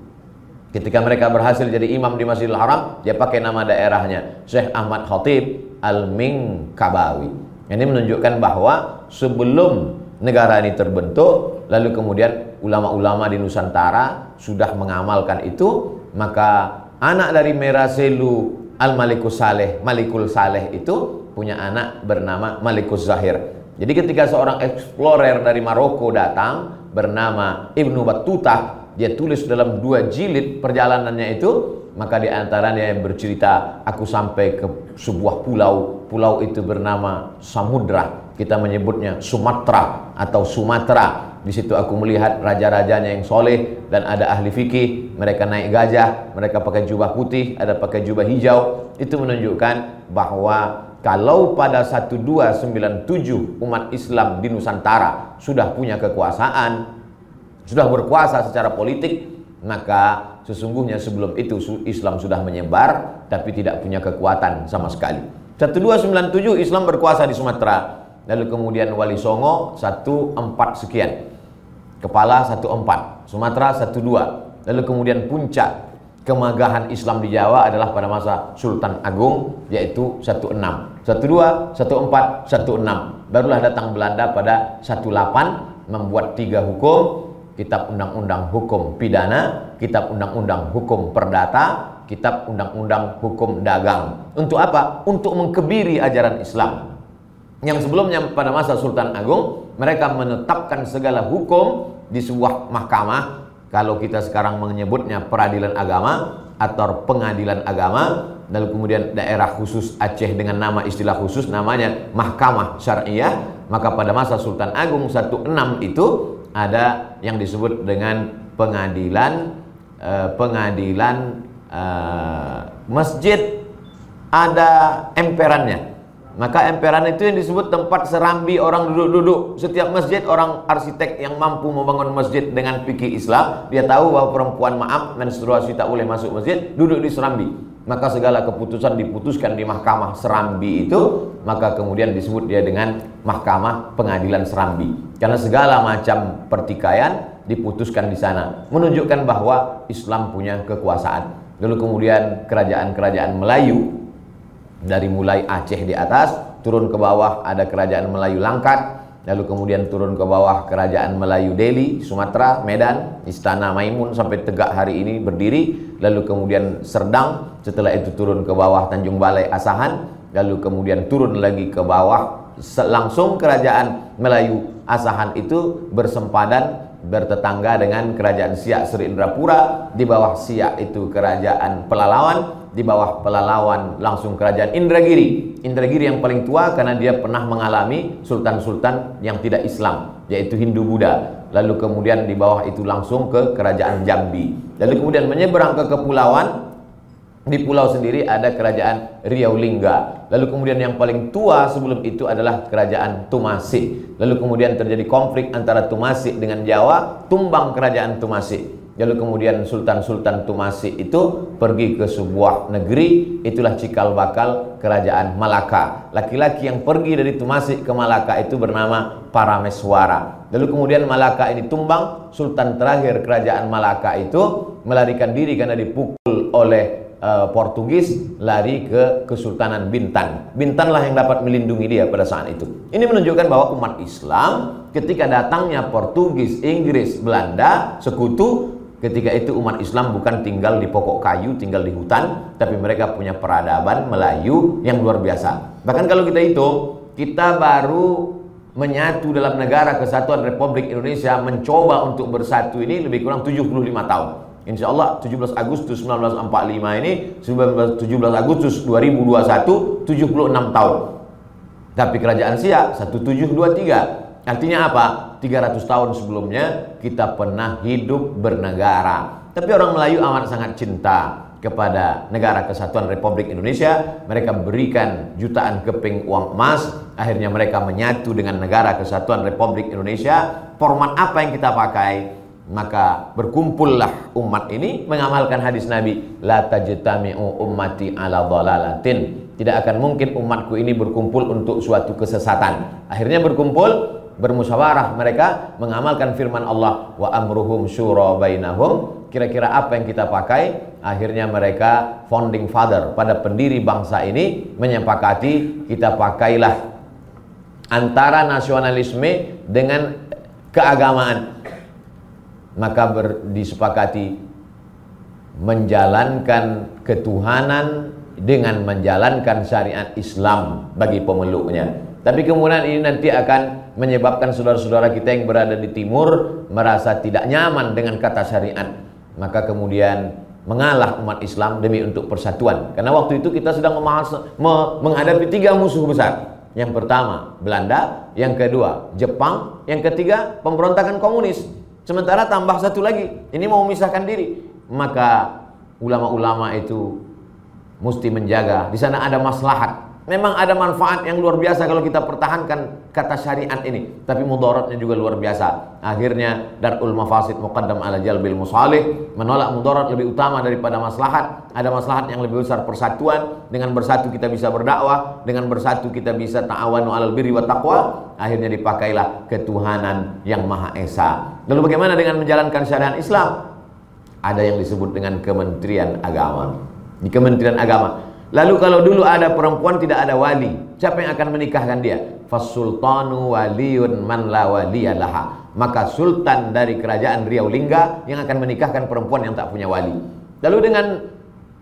Ketika 0.69 1.01
mereka 1.01 1.33
berhasil 1.33 1.65
jadi 1.65 1.89
imam 1.97 2.13
di 2.13 2.29
Masjidil 2.29 2.53
Haram, 2.53 3.01
dia 3.01 3.17
pakai 3.17 3.41
nama 3.41 3.65
daerahnya 3.65 4.45
Syekh 4.45 4.69
Ahmad 4.69 5.09
Khatib 5.09 5.65
Al-Mingkabawi. 5.81 7.29
Ini 7.73 7.83
menunjukkan 7.89 8.38
bahwa 8.38 9.05
sebelum 9.09 9.97
negara 10.21 10.61
ini 10.61 10.77
terbentuk, 10.77 11.65
lalu 11.73 11.89
kemudian 11.89 12.61
ulama-ulama 12.61 13.25
di 13.33 13.41
Nusantara 13.41 14.38
sudah 14.38 14.77
mengamalkan 14.77 15.41
itu, 15.49 15.97
maka 16.13 16.85
anak 17.01 17.33
dari 17.33 17.57
Meraselu 17.57 18.33
Al-Malikus 18.77 19.41
Saleh, 19.41 19.81
Malikul 19.81 20.29
Saleh 20.29 20.69
itu 20.69 21.25
punya 21.33 21.57
anak 21.57 22.05
bernama 22.05 22.61
Malikus 22.61 23.09
Zahir. 23.09 23.57
Jadi 23.81 23.91
ketika 24.05 24.29
seorang 24.29 24.61
explorer 24.61 25.41
dari 25.41 25.65
Maroko 25.65 26.13
datang 26.13 26.77
bernama 26.93 27.73
Ibnu 27.73 28.05
Battuta, 28.05 28.78
dia 28.99 29.15
tulis 29.15 29.47
dalam 29.47 29.79
dua 29.79 30.11
jilid 30.11 30.59
perjalanannya 30.59 31.39
itu, 31.39 31.51
maka 31.95 32.19
di 32.19 32.27
antaranya 32.27 32.91
yang 32.91 32.99
bercerita, 32.99 33.79
aku 33.87 34.03
sampai 34.03 34.59
ke 34.59 34.67
sebuah 34.99 35.47
pulau, 35.47 36.03
pulau 36.11 36.43
itu 36.43 36.59
bernama 36.59 37.39
Samudra, 37.39 38.35
kita 38.35 38.59
menyebutnya 38.59 39.23
Sumatera 39.23 40.11
atau 40.19 40.43
Sumatera. 40.43 41.31
Di 41.39 41.55
situ 41.55 41.71
aku 41.71 41.95
melihat 41.95 42.43
raja-rajanya 42.43 43.15
yang 43.15 43.23
soleh 43.23 43.87
dan 43.87 44.03
ada 44.03 44.35
ahli 44.35 44.51
fikih. 44.51 45.15
Mereka 45.15 45.47
naik 45.47 45.71
gajah, 45.71 46.35
mereka 46.35 46.59
pakai 46.59 46.83
jubah 46.83 47.15
putih, 47.15 47.55
ada 47.55 47.79
pakai 47.79 48.03
jubah 48.03 48.27
hijau. 48.27 48.91
Itu 48.99 49.15
menunjukkan 49.15 50.11
bahwa 50.11 50.91
kalau 50.99 51.55
pada 51.55 51.87
1297 51.87 53.07
umat 53.63 53.95
Islam 53.95 54.43
di 54.43 54.51
Nusantara 54.51 55.39
sudah 55.39 55.71
punya 55.71 55.95
kekuasaan, 55.95 56.98
sudah 57.69 57.85
berkuasa 57.85 58.49
secara 58.49 58.73
politik, 58.73 59.29
maka 59.61 60.41
sesungguhnya 60.49 60.97
sebelum 60.97 61.38
itu 61.38 61.61
Islam 61.85 62.17
sudah 62.17 62.41
menyebar 62.41 63.21
tapi 63.29 63.53
tidak 63.53 63.85
punya 63.85 64.01
kekuatan 64.01 64.65
sama 64.65 64.89
sekali. 64.89 65.21
1297 65.61 66.57
Islam 66.57 66.89
berkuasa 66.89 67.29
di 67.29 67.38
Sumatera, 67.38 68.09
lalu 68.25 68.49
kemudian 68.49 68.89
Wali 68.97 69.21
Songo 69.21 69.77
14 69.77 70.33
sekian. 70.81 71.29
Kepala 72.01 72.47
14, 72.47 73.29
Sumatera 73.29 73.75
12, 73.75 74.65
lalu 74.65 74.81
kemudian 74.88 75.29
puncak 75.29 75.93
kemagahan 76.25 76.89
Islam 76.89 77.21
di 77.21 77.29
Jawa 77.29 77.69
adalah 77.69 77.93
pada 77.93 78.07
masa 78.09 78.33
Sultan 78.57 78.97
Agung 79.05 79.65
yaitu 79.69 80.17
16 80.21 81.05
12 81.05 81.73
14 81.77 82.45
16 82.45 83.29
barulah 83.29 83.59
datang 83.61 83.93
Belanda 83.93 84.29
pada 84.33 84.77
18 84.81 85.89
membuat 85.89 86.38
tiga 86.38 86.61
hukum 86.61 87.28
kitab 87.59 87.91
undang-undang 87.91 88.47
hukum 88.55 88.95
pidana 88.95 89.75
kitab 89.75 90.07
undang-undang 90.07 90.71
hukum 90.71 91.11
perdata 91.11 91.99
kitab 92.07 92.47
undang-undang 92.47 93.19
hukum 93.19 93.61
dagang. 93.61 94.31
Untuk 94.33 94.57
apa? 94.57 95.03
untuk 95.03 95.35
mengkebiri 95.35 95.99
ajaran 96.01 96.39
Islam. 96.39 96.97
Yang 97.59 97.85
sebelumnya 97.85 98.31
pada 98.31 98.55
masa 98.55 98.79
Sultan 98.79 99.11
Agung 99.11 99.75
mereka 99.75 100.09
menetapkan 100.15 100.87
segala 100.87 101.27
hukum 101.27 101.99
di 102.07 102.23
sebuah 102.23 102.71
mahkamah. 102.71 103.51
Kalau 103.69 104.01
kita 104.01 104.23
sekarang 104.25 104.57
menyebutnya 104.57 105.27
peradilan 105.29 105.75
agama 105.75 106.41
atau 106.57 107.05
pengadilan 107.05 107.61
agama 107.67 108.33
lalu 108.49 108.73
kemudian 108.73 109.13
daerah 109.13 109.53
khusus 109.53 109.93
Aceh 110.01 110.33
dengan 110.33 110.57
nama 110.57 110.81
istilah 110.81 111.13
khusus 111.21 111.45
namanya 111.45 112.09
Mahkamah 112.17 112.81
Syariah 112.81 113.45
maka 113.69 113.93
pada 113.93 114.09
masa 114.09 114.41
Sultan 114.41 114.73
Agung 114.73 115.05
16 115.05 115.45
itu 115.85 116.38
ada 116.53 117.17
yang 117.21 117.37
disebut 117.37 117.85
dengan 117.85 118.49
pengadilan 118.57 119.59
eh, 120.01 120.27
pengadilan 120.35 121.45
eh, 121.69 122.59
masjid 122.89 123.61
ada 124.29 124.69
emperannya 125.17 125.89
maka 126.39 126.71
emperan 126.71 127.03
itu 127.11 127.27
yang 127.27 127.35
disebut 127.35 127.67
tempat 127.67 128.07
serambi 128.07 128.63
orang 128.63 128.95
duduk-duduk. 128.95 129.59
Setiap 129.59 129.91
masjid 129.91 130.23
orang 130.23 130.63
arsitek 130.71 131.19
yang 131.19 131.35
mampu 131.35 131.67
membangun 131.67 132.15
masjid 132.15 132.47
dengan 132.47 132.87
fikih 132.87 133.11
Islam, 133.11 133.67
dia 133.67 133.83
tahu 133.83 134.15
bahwa 134.15 134.31
perempuan 134.31 134.79
maaf 134.79 135.19
menstruasi 135.19 135.75
tak 135.75 135.91
boleh 135.91 136.07
masuk 136.07 136.39
masjid, 136.39 136.71
duduk 136.79 137.03
di 137.03 137.11
serambi. 137.11 137.51
Maka 137.88 138.12
segala 138.12 138.43
keputusan 138.43 139.00
diputuskan 139.00 139.55
di 139.55 139.63
mahkamah 139.63 140.17
serambi 140.19 140.86
itu, 140.88 141.31
maka 141.48 141.74
kemudian 141.79 142.12
disebut 142.12 142.45
dia 142.45 142.59
dengan 142.59 143.00
mahkamah 143.24 143.95
pengadilan 143.95 144.43
serambi. 144.43 144.91
Karena 145.17 145.39
segala 145.39 145.81
macam 145.83 146.48
pertikaian 146.51 147.43
diputuskan 147.48 148.12
di 148.12 148.17
sana, 148.19 148.67
menunjukkan 148.69 149.25
bahwa 149.25 149.88
Islam 149.88 150.36
punya 150.36 150.62
kekuasaan. 150.67 151.57
Lalu 151.59 151.75
kemudian 151.75 152.21
kerajaan-kerajaan 152.48 153.36
Melayu 153.36 154.00
dari 154.83 155.12
mulai 155.12 155.43
Aceh 155.43 155.81
di 155.83 155.91
atas 155.91 156.36
turun 156.63 156.88
ke 156.88 156.95
bawah 156.95 157.43
ada 157.43 157.67
kerajaan 157.67 158.12
Melayu 158.12 158.39
Langkat 158.39 159.08
lalu 159.27 159.43
kemudian 159.47 159.91
turun 159.91 160.15
ke 160.15 160.23
bawah 160.23 160.67
kerajaan 160.69 161.19
Melayu 161.19 161.55
Delhi 161.57 161.99
Sumatera 161.99 162.63
Medan 162.63 163.23
Istana 163.27 163.75
Maimun 163.75 164.15
sampai 164.15 164.43
tegak 164.43 164.71
hari 164.71 165.03
ini 165.03 165.19
berdiri. 165.19 165.95
Lalu 165.99 166.23
kemudian 166.23 166.85
Serdang 166.88 167.59
setelah 167.61 167.91
itu 167.91 168.15
turun 168.15 168.47
ke 168.47 168.53
bawah 168.55 168.88
Tanjung 168.88 169.19
Balai 169.19 169.51
Asahan. 169.51 170.07
Lalu 170.31 170.61
kemudian 170.61 171.09
turun 171.09 171.38
lagi 171.41 171.73
ke 171.73 171.81
bawah 171.81 172.53
langsung 172.88 173.39
kerajaan 173.39 174.15
Melayu 174.19 174.83
Asahan 174.83 175.35
itu 175.39 175.89
bersempadan 175.93 176.89
bertetangga 176.99 177.79
dengan 177.79 178.11
kerajaan 178.15 178.59
Siak 178.59 178.91
Sri 178.91 179.07
Indrapura. 179.07 179.91
Di 179.95 180.03
bawah 180.03 180.35
Siak 180.35 180.79
itu 180.83 181.07
kerajaan 181.07 181.88
Pelalawan 181.88 182.58
di 182.73 182.85
bawah 182.85 183.25
pelalawan 183.25 183.97
langsung 183.97 184.38
kerajaan 184.38 184.77
Indragiri. 184.77 185.59
Indragiri 185.65 186.07
yang 186.07 186.21
paling 186.21 186.45
tua 186.45 186.77
karena 186.77 186.95
dia 186.95 187.17
pernah 187.17 187.43
mengalami 187.43 188.21
sultan-sultan 188.23 189.19
yang 189.25 189.41
tidak 189.43 189.65
Islam, 189.65 190.23
yaitu 190.31 190.55
Hindu-Buddha. 190.55 191.47
Lalu 191.49 191.81
kemudian 191.81 192.29
di 192.29 192.38
bawah 192.38 192.63
itu 192.69 192.85
langsung 192.85 193.33
ke 193.33 193.57
kerajaan 193.57 194.05
Jambi. 194.05 194.53
Lalu 194.77 194.93
kemudian 195.01 195.25
menyeberang 195.25 195.73
ke 195.75 195.89
kepulauan 195.89 196.69
Di 197.49 197.65
pulau 197.65 197.89
sendiri 197.89 198.29
ada 198.29 198.53
kerajaan 198.53 199.25
Riau 199.25 199.57
Lingga. 199.57 200.29
Lalu 200.29 200.53
kemudian 200.53 200.77
yang 200.77 200.93
paling 201.01 201.33
tua 201.33 201.65
sebelum 201.65 202.05
itu 202.05 202.29
adalah 202.29 202.69
kerajaan 202.69 203.25
Tumasik. 203.33 204.19
Lalu 204.21 204.38
kemudian 204.38 204.77
terjadi 204.77 205.01
konflik 205.09 205.49
antara 205.49 205.89
Tumasik 205.89 206.38
dengan 206.38 206.61
Jawa, 206.61 207.25
tumbang 207.25 207.73
kerajaan 207.73 208.21
Tumasik. 208.21 208.78
Lalu 208.99 209.15
kemudian 209.15 209.63
Sultan-Sultan 209.63 210.43
Tumasik 210.43 210.99
itu 210.99 211.55
pergi 211.55 211.95
ke 211.95 212.03
sebuah 212.03 212.67
negeri, 212.67 213.39
itulah 213.47 213.79
cikal 213.79 214.11
bakal 214.11 214.75
kerajaan 214.83 215.39
Malaka. 215.39 216.11
Laki-laki 216.11 216.67
yang 216.67 216.83
pergi 216.83 217.15
dari 217.15 217.39
Tumasik 217.39 217.87
ke 217.87 217.91
Malaka 217.95 218.35
itu 218.43 218.59
bernama 218.59 219.23
Parameswara. 219.31 220.51
Lalu 220.51 220.65
kemudian 220.67 221.07
Malaka 221.07 221.47
ini 221.47 221.71
tumbang, 221.71 222.27
Sultan 222.35 222.75
terakhir 222.75 223.23
kerajaan 223.23 223.71
Malaka 223.71 224.19
itu 224.19 224.75
melarikan 224.83 225.31
diri 225.31 225.55
karena 225.55 225.79
dipukul 225.79 226.51
oleh 226.51 227.15
uh, 227.23 227.47
Portugis 227.55 228.35
lari 228.35 228.83
ke 228.83 229.23
Kesultanan 229.31 229.87
Bintan. 229.87 230.51
Bintanlah 230.59 231.07
yang 231.07 231.15
dapat 231.15 231.39
melindungi 231.47 231.87
dia 231.87 232.03
pada 232.11 232.27
saat 232.27 232.51
itu. 232.51 232.67
Ini 232.91 233.07
menunjukkan 233.07 233.47
bahwa 233.47 233.79
umat 233.79 233.93
Islam 234.03 234.51
ketika 234.91 235.23
datangnya 235.23 235.87
Portugis, 235.87 236.59
Inggris, 236.65 237.15
Belanda, 237.21 238.01
sekutu, 238.03 238.78
ketika 238.99 239.31
itu 239.31 239.55
umat 239.55 239.79
Islam 239.79 240.15
bukan 240.15 240.43
tinggal 240.43 240.79
di 240.79 240.87
pokok 240.87 241.23
kayu, 241.23 241.55
tinggal 241.55 241.83
di 241.83 241.91
hutan, 241.95 242.55
tapi 242.59 242.75
mereka 242.75 243.15
punya 243.15 243.35
peradaban 243.35 244.11
Melayu 244.11 244.83
yang 244.83 244.99
luar 244.99 245.23
biasa. 245.23 245.83
Bahkan 245.87 246.05
kalau 246.07 246.27
kita 246.27 246.39
hitung, 246.43 246.75
kita 247.15 247.55
baru 247.59 248.39
menyatu 248.75 249.35
dalam 249.35 249.59
negara 249.59 249.97
kesatuan 249.97 250.45
Republik 250.45 250.87
Indonesia 250.87 251.39
mencoba 251.41 252.05
untuk 252.07 252.31
bersatu 252.31 252.79
ini 252.79 253.03
lebih 253.03 253.27
kurang 253.27 253.43
75 253.43 253.67
tahun. 254.07 254.29
Insya 254.69 254.91
Allah 254.91 255.17
17 255.23 255.57
Agustus 255.57 256.05
1945 256.05 256.99
ini 257.01 257.11
17 257.41 257.97
Agustus 258.35 258.85
2021 258.85 260.05
76 260.05 260.75
tahun. 260.75 260.97
Tapi 261.97 262.15
kerajaan 262.21 262.55
Siak 262.55 262.85
1723. 263.01 264.45
Artinya 264.45 264.87
apa? 264.87 265.05
300 265.41 265.83
tahun 265.83 266.09
sebelumnya 266.15 266.88
kita 266.99 267.39
pernah 267.39 267.79
hidup 267.81 268.37
bernegara. 268.37 269.51
Tapi 269.55 269.69
orang 269.73 269.97
Melayu 269.97 270.17
amat 270.23 270.45
sangat 270.47 270.71
cinta 270.77 271.49
kepada 271.59 272.31
negara 272.31 272.63
kesatuan 272.67 273.11
Republik 273.11 273.51
Indonesia. 273.51 274.23
Mereka 274.27 274.63
berikan 274.63 275.35
jutaan 275.35 275.83
keping 275.83 276.23
uang 276.29 276.55
emas. 276.55 276.87
Akhirnya 277.19 277.51
mereka 277.51 277.83
menyatu 277.83 278.31
dengan 278.31 278.59
negara 278.61 278.95
kesatuan 278.95 279.43
Republik 279.43 279.91
Indonesia. 279.91 280.69
Format 280.79 281.15
apa 281.19 281.37
yang 281.43 281.51
kita 281.51 281.75
pakai? 281.75 282.39
maka 282.69 283.33
berkumpullah 283.33 284.29
umat 284.37 284.69
ini 284.69 285.09
mengamalkan 285.09 285.57
hadis 285.57 285.89
Nabi 285.89 286.37
la 286.45 286.69
tajtami'u 286.69 287.65
ummati 287.65 288.13
ala 288.13 288.45
dhalalatin 288.45 289.49
tidak 289.57 289.83
akan 289.83 289.97
mungkin 289.97 290.37
umatku 290.37 290.77
ini 290.77 290.93
berkumpul 290.93 291.49
untuk 291.49 291.81
suatu 291.81 292.13
kesesatan 292.13 293.09
akhirnya 293.09 293.41
berkumpul 293.41 294.18
bermusyawarah 294.39 295.19
mereka 295.19 295.75
mengamalkan 295.77 296.34
firman 296.39 296.63
Allah 296.63 297.13
wa 297.19 297.29
amruhum 297.36 297.86
syura 297.91 298.39
bainahum. 298.39 299.27
Kira-kira 299.29 299.69
apa 299.69 299.93
yang 300.00 300.10
kita 300.10 300.25
pakai? 300.25 300.96
Akhirnya 301.05 301.46
mereka 301.46 302.25
founding 302.31 302.65
father 302.72 303.13
pada 303.13 303.38
pendiri 303.43 303.77
bangsa 303.84 304.25
ini 304.25 304.74
menyepakati 304.79 305.86
kita 305.86 306.17
pakailah 306.17 306.89
antara 307.93 308.48
nasionalisme 308.50 309.62
dengan 309.69 310.17
keagamaan. 310.74 311.62
Maka 312.79 313.03
ber, 313.12 313.27
disepakati 313.53 314.39
menjalankan 315.60 316.88
ketuhanan 317.03 318.15
dengan 318.39 318.88
menjalankan 318.88 319.67
syariat 319.67 320.15
Islam 320.15 320.96
bagi 320.96 321.19
pemeluknya. 321.19 322.08
Tapi 322.23 322.47
kemudian 322.47 322.88
ini 322.88 322.99
nanti 323.04 323.28
akan 323.28 323.88
menyebabkan 323.99 324.55
saudara-saudara 324.55 325.12
kita 325.12 325.35
yang 325.35 325.43
berada 325.43 325.75
di 325.75 325.91
timur 325.91 326.63
merasa 326.71 327.19
tidak 327.19 327.43
nyaman 327.51 327.91
dengan 327.91 328.15
kata 328.15 328.47
syariat. 328.47 328.95
Maka 329.35 329.67
kemudian 329.67 330.39
mengalah 330.63 331.19
umat 331.19 331.43
Islam 331.43 331.83
demi 331.83 331.99
untuk 331.99 332.31
persatuan. 332.31 332.95
Karena 332.95 333.12
waktu 333.12 333.43
itu 333.43 333.51
kita 333.51 333.75
sedang 333.75 333.99
menghadapi 335.03 335.51
tiga 335.51 335.75
musuh 335.75 336.07
besar. 336.07 336.63
Yang 336.79 336.95
pertama 336.95 337.59
Belanda, 337.59 338.31
yang 338.39 338.55
kedua 338.55 339.12
Jepang, 339.19 339.83
yang 339.83 339.99
ketiga 339.99 340.63
pemberontakan 340.63 341.19
komunis. 341.19 341.67
Sementara 342.07 342.47
tambah 342.47 342.79
satu 342.79 343.03
lagi, 343.03 343.29
ini 343.51 343.65
mau 343.67 343.83
memisahkan 343.83 344.23
diri. 344.23 344.63
Maka 344.89 345.59
ulama-ulama 345.99 346.73
itu 346.73 347.21
mesti 347.99 348.31
menjaga. 348.31 348.89
Di 348.89 348.97
sana 348.97 349.27
ada 349.27 349.38
maslahat. 349.38 350.09
Memang 350.29 350.53
ada 350.53 350.77
manfaat 350.77 351.25
yang 351.25 351.41
luar 351.41 351.57
biasa 351.57 351.89
kalau 351.89 352.05
kita 352.05 352.21
pertahankan 352.21 353.09
kata 353.09 353.33
syariat 353.33 353.81
ini. 353.81 354.21
Tapi 354.29 354.45
mudaratnya 354.45 354.93
juga 355.01 355.17
luar 355.17 355.41
biasa. 355.41 355.97
Akhirnya 356.05 356.77
darul 356.77 357.17
mafasid 357.17 357.57
muqaddam 357.57 357.97
ala 357.97 358.21
jalbil 358.21 358.53
musalih. 358.53 359.33
Menolak 359.33 359.73
mudarat 359.73 360.05
lebih 360.13 360.29
utama 360.29 360.61
daripada 360.61 361.01
maslahat. 361.01 361.73
Ada 361.73 361.89
maslahat 361.89 362.29
yang 362.29 362.45
lebih 362.45 362.61
besar 362.61 362.85
persatuan. 362.85 363.65
Dengan 363.73 363.89
bersatu 363.97 364.29
kita 364.29 364.53
bisa 364.53 364.69
berdakwah. 364.69 365.41
Dengan 365.49 365.65
bersatu 365.65 366.13
kita 366.13 366.37
bisa 366.37 366.61
ta'awanu 366.61 367.09
alal 367.09 367.33
birri 367.33 367.49
wa 367.49 367.65
taqwa. 367.65 368.29
Akhirnya 368.37 368.69
dipakailah 368.69 369.49
ketuhanan 369.49 370.45
yang 370.45 370.61
Maha 370.69 370.93
Esa. 370.93 371.57
Lalu 371.65 371.89
bagaimana 371.89 372.13
dengan 372.13 372.37
menjalankan 372.37 372.85
syariat 372.85 373.17
Islam? 373.17 373.65
Ada 374.45 374.61
yang 374.61 374.77
disebut 374.77 375.09
dengan 375.09 375.41
Kementerian 375.41 376.21
Agama. 376.21 376.77
Di 377.17 377.33
Kementerian 377.33 377.81
Agama. 377.81 378.28
Lalu 378.49 378.73
kalau 378.81 379.05
dulu 379.05 379.21
ada 379.21 379.53
perempuan 379.53 380.01
tidak 380.01 380.25
ada 380.25 380.33
wali, 380.33 380.73
siapa 380.97 381.21
yang 381.21 381.38
akan 381.38 381.47
menikahkan 381.53 382.01
dia? 382.01 382.17
Fasultanu 382.49 383.53
waliyun 383.53 384.25
man 384.25 384.49
la 384.49 384.65
waliyalaha. 384.65 385.73
Maka 385.77 386.09
sultan 386.09 386.73
dari 386.73 386.97
kerajaan 386.97 387.45
Riau 387.45 387.69
Lingga 387.69 388.25
yang 388.25 388.41
akan 388.41 388.57
menikahkan 388.65 389.05
perempuan 389.05 389.45
yang 389.45 389.53
tak 389.53 389.69
punya 389.69 389.85
wali. 389.85 390.17
Lalu 390.65 390.77
dengan 390.81 391.05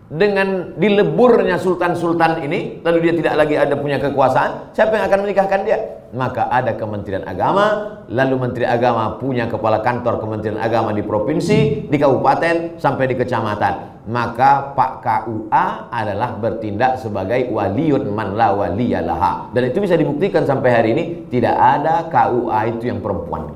dengan 0.08 0.72
dileburnya 0.80 1.60
sultan-sultan 1.60 2.40
ini 2.40 2.80
lalu 2.80 3.08
dia 3.08 3.14
tidak 3.20 3.34
lagi 3.44 3.60
ada 3.60 3.76
punya 3.76 4.00
kekuasaan 4.00 4.72
siapa 4.72 4.96
yang 4.96 5.04
akan 5.04 5.20
menikahkan 5.28 5.60
dia 5.68 5.78
maka 6.16 6.48
ada 6.48 6.72
kementerian 6.80 7.28
agama 7.28 8.00
lalu 8.08 8.48
menteri 8.48 8.64
agama 8.64 9.20
punya 9.20 9.44
kepala 9.52 9.84
kantor 9.84 10.16
kementerian 10.16 10.56
agama 10.56 10.96
di 10.96 11.04
provinsi 11.04 11.92
di 11.92 11.96
kabupaten 12.00 12.80
sampai 12.80 13.04
di 13.04 13.20
kecamatan 13.20 13.97
maka 14.08 14.72
Pak 14.72 15.04
KUA 15.04 15.92
adalah 15.92 16.40
bertindak 16.40 16.96
sebagai 16.96 17.52
waliun 17.52 18.08
man 18.08 18.32
la 18.32 18.56
waliyalaha 18.56 19.52
dan 19.52 19.62
itu 19.68 19.84
bisa 19.84 20.00
dibuktikan 20.00 20.48
sampai 20.48 20.70
hari 20.72 20.88
ini 20.96 21.04
tidak 21.28 21.52
ada 21.54 22.08
KUA 22.08 22.60
itu 22.72 22.88
yang 22.88 23.04
perempuan 23.04 23.52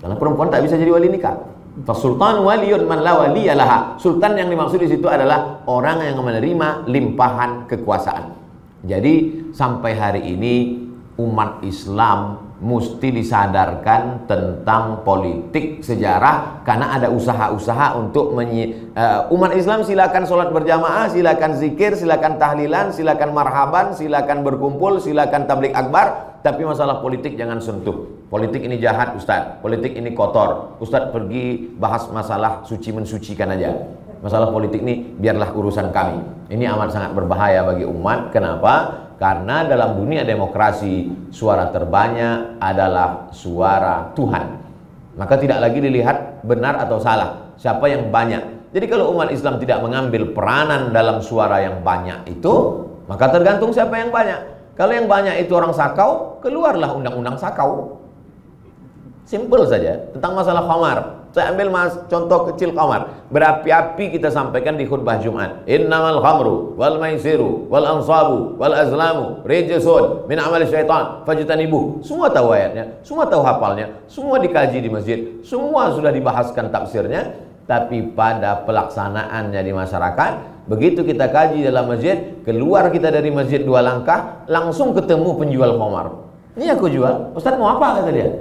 karena 0.00 0.16
perempuan 0.16 0.48
tak 0.48 0.64
bisa 0.64 0.80
jadi 0.80 0.88
wali 0.88 1.12
nikah 1.12 1.54
Fasultan 1.82 2.46
waliyun 2.46 2.86
man 2.86 3.02
la 3.02 3.18
waliyalaha. 3.18 3.98
Sultan 3.98 4.38
yang 4.38 4.46
dimaksud 4.46 4.78
di 4.78 4.86
situ 4.86 5.10
adalah 5.10 5.66
orang 5.66 6.06
yang 6.06 6.22
menerima 6.22 6.86
limpahan 6.86 7.66
kekuasaan. 7.66 8.30
Jadi 8.86 9.50
sampai 9.50 9.92
hari 9.98 10.22
ini 10.22 10.86
umat 11.18 11.66
Islam 11.66 12.43
mesti 12.62 13.10
disadarkan 13.10 14.30
tentang 14.30 15.02
politik 15.02 15.82
sejarah 15.82 16.62
karena 16.62 16.94
ada 16.94 17.10
usaha-usaha 17.10 17.98
untuk 17.98 18.30
menyi, 18.30 18.94
uh, 18.94 19.26
umat 19.34 19.58
Islam 19.58 19.82
silakan 19.82 20.22
sholat 20.22 20.54
berjamaah, 20.54 21.10
silakan 21.10 21.58
zikir, 21.58 21.98
silakan 21.98 22.38
tahlilan, 22.38 22.94
silakan 22.94 23.34
marhaban, 23.34 23.86
silakan 23.98 24.46
berkumpul, 24.46 25.02
silakan 25.02 25.50
tablik 25.50 25.74
akbar, 25.74 26.38
tapi 26.46 26.62
masalah 26.62 27.02
politik 27.02 27.34
jangan 27.34 27.58
sentuh. 27.58 28.06
Politik 28.30 28.62
ini 28.62 28.78
jahat 28.78 29.18
Ustaz, 29.18 29.58
politik 29.58 29.94
ini 29.98 30.14
kotor. 30.14 30.78
Ustaz 30.78 31.10
pergi 31.10 31.74
bahas 31.74 32.06
masalah 32.10 32.62
suci 32.62 32.94
mensucikan 32.94 33.50
aja. 33.50 33.74
Masalah 34.24 34.48
politik 34.48 34.80
ini 34.80 35.04
biarlah 35.20 35.52
urusan 35.52 35.92
kami. 35.92 36.48
Ini 36.48 36.72
amat 36.72 36.96
sangat 36.96 37.12
berbahaya 37.12 37.60
bagi 37.60 37.84
umat. 37.84 38.32
Kenapa? 38.32 39.03
Karena 39.14 39.62
dalam 39.64 39.94
dunia 39.94 40.26
demokrasi 40.26 41.10
suara 41.30 41.70
terbanyak 41.70 42.58
adalah 42.58 43.30
suara 43.30 44.10
Tuhan. 44.18 44.46
Maka 45.14 45.34
tidak 45.38 45.62
lagi 45.62 45.78
dilihat 45.78 46.42
benar 46.42 46.82
atau 46.82 46.98
salah. 46.98 47.54
Siapa 47.54 47.86
yang 47.86 48.10
banyak. 48.10 48.74
Jadi 48.74 48.90
kalau 48.90 49.14
umat 49.14 49.30
Islam 49.30 49.62
tidak 49.62 49.78
mengambil 49.86 50.34
peranan 50.34 50.90
dalam 50.90 51.22
suara 51.22 51.62
yang 51.62 51.86
banyak 51.86 52.26
itu, 52.26 52.82
maka 53.06 53.30
tergantung 53.30 53.70
siapa 53.70 53.94
yang 53.94 54.10
banyak. 54.10 54.54
Kalau 54.74 54.90
yang 54.90 55.06
banyak 55.06 55.46
itu 55.46 55.54
orang 55.54 55.70
sakau, 55.70 56.42
keluarlah 56.42 56.90
undang-undang 56.98 57.38
sakau. 57.38 58.02
Simple 59.24 59.64
saja 59.64 60.12
tentang 60.12 60.36
masalah 60.36 60.68
khamar. 60.68 60.98
Saya 61.34 61.50
ambil 61.50 61.72
mas 61.72 61.96
contoh 62.12 62.52
kecil 62.52 62.76
khamar. 62.76 63.26
Berapi-api 63.32 64.14
kita 64.14 64.28
sampaikan 64.28 64.76
di 64.76 64.84
khutbah 64.84 65.18
Jumat. 65.18 65.64
Innamal 65.64 66.20
khamru 66.20 66.76
wal 66.76 67.00
maisiru 67.00 67.66
wal 67.72 67.88
ansabu 67.88 68.54
wal 68.60 68.76
azlamu 68.76 69.40
rijsun 69.48 70.28
min 70.28 70.36
amal 70.36 70.60
syaitan 70.68 71.24
fajtanibu. 71.24 72.04
Semua 72.04 72.28
tahu 72.28 72.52
ayatnya, 72.52 73.00
semua 73.00 73.24
tahu 73.24 73.42
hafalnya, 73.42 73.96
semua 74.06 74.36
dikaji 74.38 74.78
di 74.84 74.92
masjid, 74.92 75.18
semua 75.40 75.90
sudah 75.96 76.12
dibahaskan 76.12 76.68
tafsirnya, 76.68 77.34
tapi 77.64 78.14
pada 78.14 78.62
pelaksanaannya 78.68 79.60
di 79.64 79.72
masyarakat 79.72 80.54
Begitu 80.64 81.04
kita 81.04 81.28
kaji 81.28 81.60
dalam 81.60 81.92
masjid, 81.92 82.40
keluar 82.40 82.88
kita 82.88 83.12
dari 83.12 83.28
masjid 83.28 83.60
dua 83.60 83.84
langkah, 83.84 84.48
langsung 84.48 84.96
ketemu 84.96 85.36
penjual 85.36 85.76
khamar. 85.76 86.24
Ini 86.56 86.72
aku 86.72 86.88
jual. 86.88 87.36
Ustaz 87.36 87.60
mau 87.60 87.76
apa 87.76 88.00
kata 88.00 88.08
dia? 88.08 88.32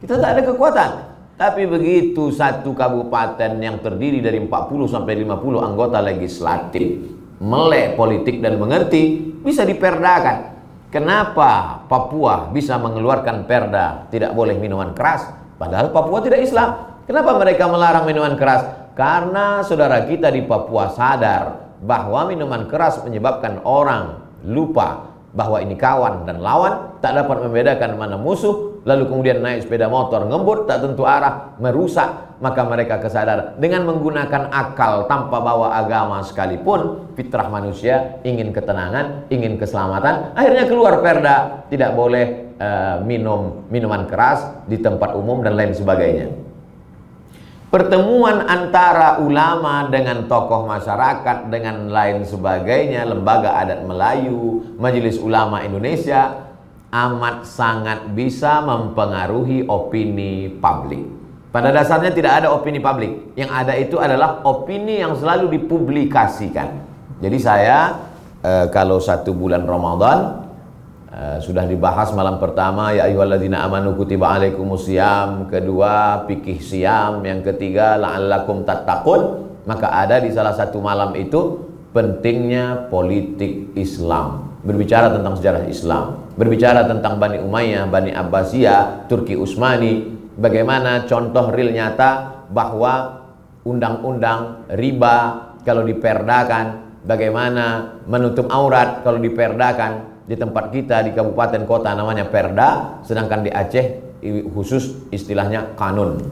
Kita 0.00 0.16
tak 0.16 0.30
ada 0.32 0.42
kekuatan. 0.48 0.90
Tapi 1.36 1.64
begitu 1.64 2.32
satu 2.32 2.72
kabupaten 2.76 3.60
yang 3.60 3.80
terdiri 3.80 4.20
dari 4.20 4.40
40 4.40 4.92
sampai 4.92 5.24
50 5.24 5.60
anggota 5.60 6.00
legislatif 6.04 7.16
melek 7.40 7.96
politik 7.96 8.44
dan 8.44 8.60
mengerti 8.60 9.32
bisa 9.40 9.64
diperdakan. 9.64 10.60
Kenapa 10.92 11.84
Papua 11.88 12.52
bisa 12.52 12.76
mengeluarkan 12.76 13.48
perda 13.48 14.10
tidak 14.12 14.36
boleh 14.36 14.58
minuman 14.60 14.92
keras 14.92 15.32
padahal 15.56 15.88
Papua 15.92 16.20
tidak 16.20 16.44
Islam? 16.44 17.00
Kenapa 17.08 17.36
mereka 17.40 17.64
melarang 17.68 18.04
minuman 18.04 18.36
keras? 18.36 18.92
Karena 18.92 19.64
saudara 19.64 20.04
kita 20.04 20.28
di 20.28 20.44
Papua 20.44 20.92
sadar 20.92 21.72
bahwa 21.80 22.28
minuman 22.28 22.68
keras 22.68 23.00
menyebabkan 23.00 23.64
orang 23.64 24.20
lupa 24.44 25.08
bahwa 25.30 25.62
ini 25.62 25.78
kawan 25.78 26.26
dan 26.26 26.42
lawan, 26.42 26.98
tak 26.98 27.14
dapat 27.14 27.46
membedakan 27.46 27.96
mana 27.96 28.18
musuh, 28.18 28.69
lalu 28.84 29.12
kemudian 29.12 29.44
naik 29.44 29.68
sepeda 29.68 29.86
motor 29.92 30.24
ngebut 30.24 30.64
tak 30.64 30.80
tentu 30.80 31.04
arah, 31.04 31.56
merusak, 31.60 32.40
maka 32.40 32.64
mereka 32.64 32.96
kesadar 32.96 33.60
dengan 33.60 33.84
menggunakan 33.84 34.48
akal 34.48 35.04
tanpa 35.04 35.38
bawa 35.40 35.76
agama 35.76 36.24
sekalipun, 36.24 37.12
fitrah 37.12 37.52
manusia 37.52 38.20
ingin 38.24 38.56
ketenangan, 38.56 39.28
ingin 39.28 39.60
keselamatan, 39.60 40.32
akhirnya 40.32 40.64
keluar 40.64 41.04
perda, 41.04 41.68
tidak 41.68 41.92
boleh 41.92 42.56
uh, 42.56 43.04
minum 43.04 43.68
minuman 43.68 44.08
keras 44.08 44.64
di 44.64 44.80
tempat 44.80 45.12
umum 45.12 45.44
dan 45.44 45.56
lain 45.56 45.76
sebagainya. 45.76 46.32
Pertemuan 47.70 48.50
antara 48.50 49.22
ulama 49.22 49.86
dengan 49.86 50.26
tokoh 50.26 50.66
masyarakat 50.66 51.54
dengan 51.54 51.86
lain 51.86 52.26
sebagainya, 52.26 53.06
lembaga 53.06 53.62
adat 53.62 53.86
Melayu, 53.86 54.74
Majelis 54.74 55.22
Ulama 55.22 55.62
Indonesia 55.62 56.49
amat 56.90 57.46
sangat 57.46 58.10
bisa 58.12 58.60
mempengaruhi 58.62 59.66
opini 59.70 60.50
publik. 60.58 61.06
Pada 61.50 61.74
dasarnya 61.74 62.14
tidak 62.14 62.42
ada 62.42 62.54
opini 62.54 62.78
publik. 62.78 63.34
Yang 63.34 63.50
ada 63.50 63.72
itu 63.74 63.96
adalah 63.98 64.42
opini 64.46 65.02
yang 65.02 65.18
selalu 65.18 65.58
dipublikasikan. 65.58 66.68
Jadi 67.18 67.38
saya 67.42 67.98
eh, 68.42 68.66
kalau 68.70 69.02
satu 69.02 69.34
bulan 69.34 69.66
Ramadan 69.66 70.50
Uh, 71.10 71.42
sudah 71.42 71.66
dibahas 71.66 72.14
malam 72.14 72.38
pertama 72.38 72.94
ya 72.94 73.10
ayyuhalladzina 73.10 73.66
amanu 73.66 73.98
kutiba 73.98 74.30
alaikumusiyam, 74.30 75.50
kedua 75.50 76.22
fikih 76.30 76.62
siam, 76.62 77.26
yang 77.26 77.42
ketiga 77.42 77.98
la'allakum 77.98 78.62
tattaqun. 78.62 79.42
Maka 79.66 79.90
ada 79.90 80.22
di 80.22 80.30
salah 80.30 80.54
satu 80.54 80.78
malam 80.78 81.18
itu 81.18 81.66
pentingnya 81.90 82.86
politik 82.94 83.74
Islam. 83.74 84.54
Berbicara 84.62 85.10
tentang 85.10 85.34
sejarah 85.34 85.66
Islam, 85.66 86.19
berbicara 86.40 86.88
tentang 86.88 87.20
Bani 87.20 87.36
Umayyah, 87.36 87.84
Bani 87.92 88.16
Abbasiyah, 88.16 89.04
Turki 89.12 89.36
Utsmani, 89.36 90.08
bagaimana 90.40 91.04
contoh 91.04 91.52
real 91.52 91.68
nyata 91.68 92.40
bahwa 92.48 93.20
undang-undang 93.68 94.64
riba 94.72 95.52
kalau 95.60 95.84
diperdakan, 95.84 96.96
bagaimana 97.04 98.00
menutup 98.08 98.48
aurat 98.48 99.04
kalau 99.04 99.20
diperdakan, 99.20 100.24
di 100.24 100.32
tempat 100.32 100.72
kita 100.72 101.04
di 101.04 101.12
kabupaten 101.12 101.68
kota 101.68 101.92
namanya 101.92 102.24
perda, 102.32 103.02
sedangkan 103.04 103.44
di 103.44 103.50
Aceh 103.52 103.86
khusus 104.56 105.12
istilahnya 105.12 105.76
kanun. 105.76 106.24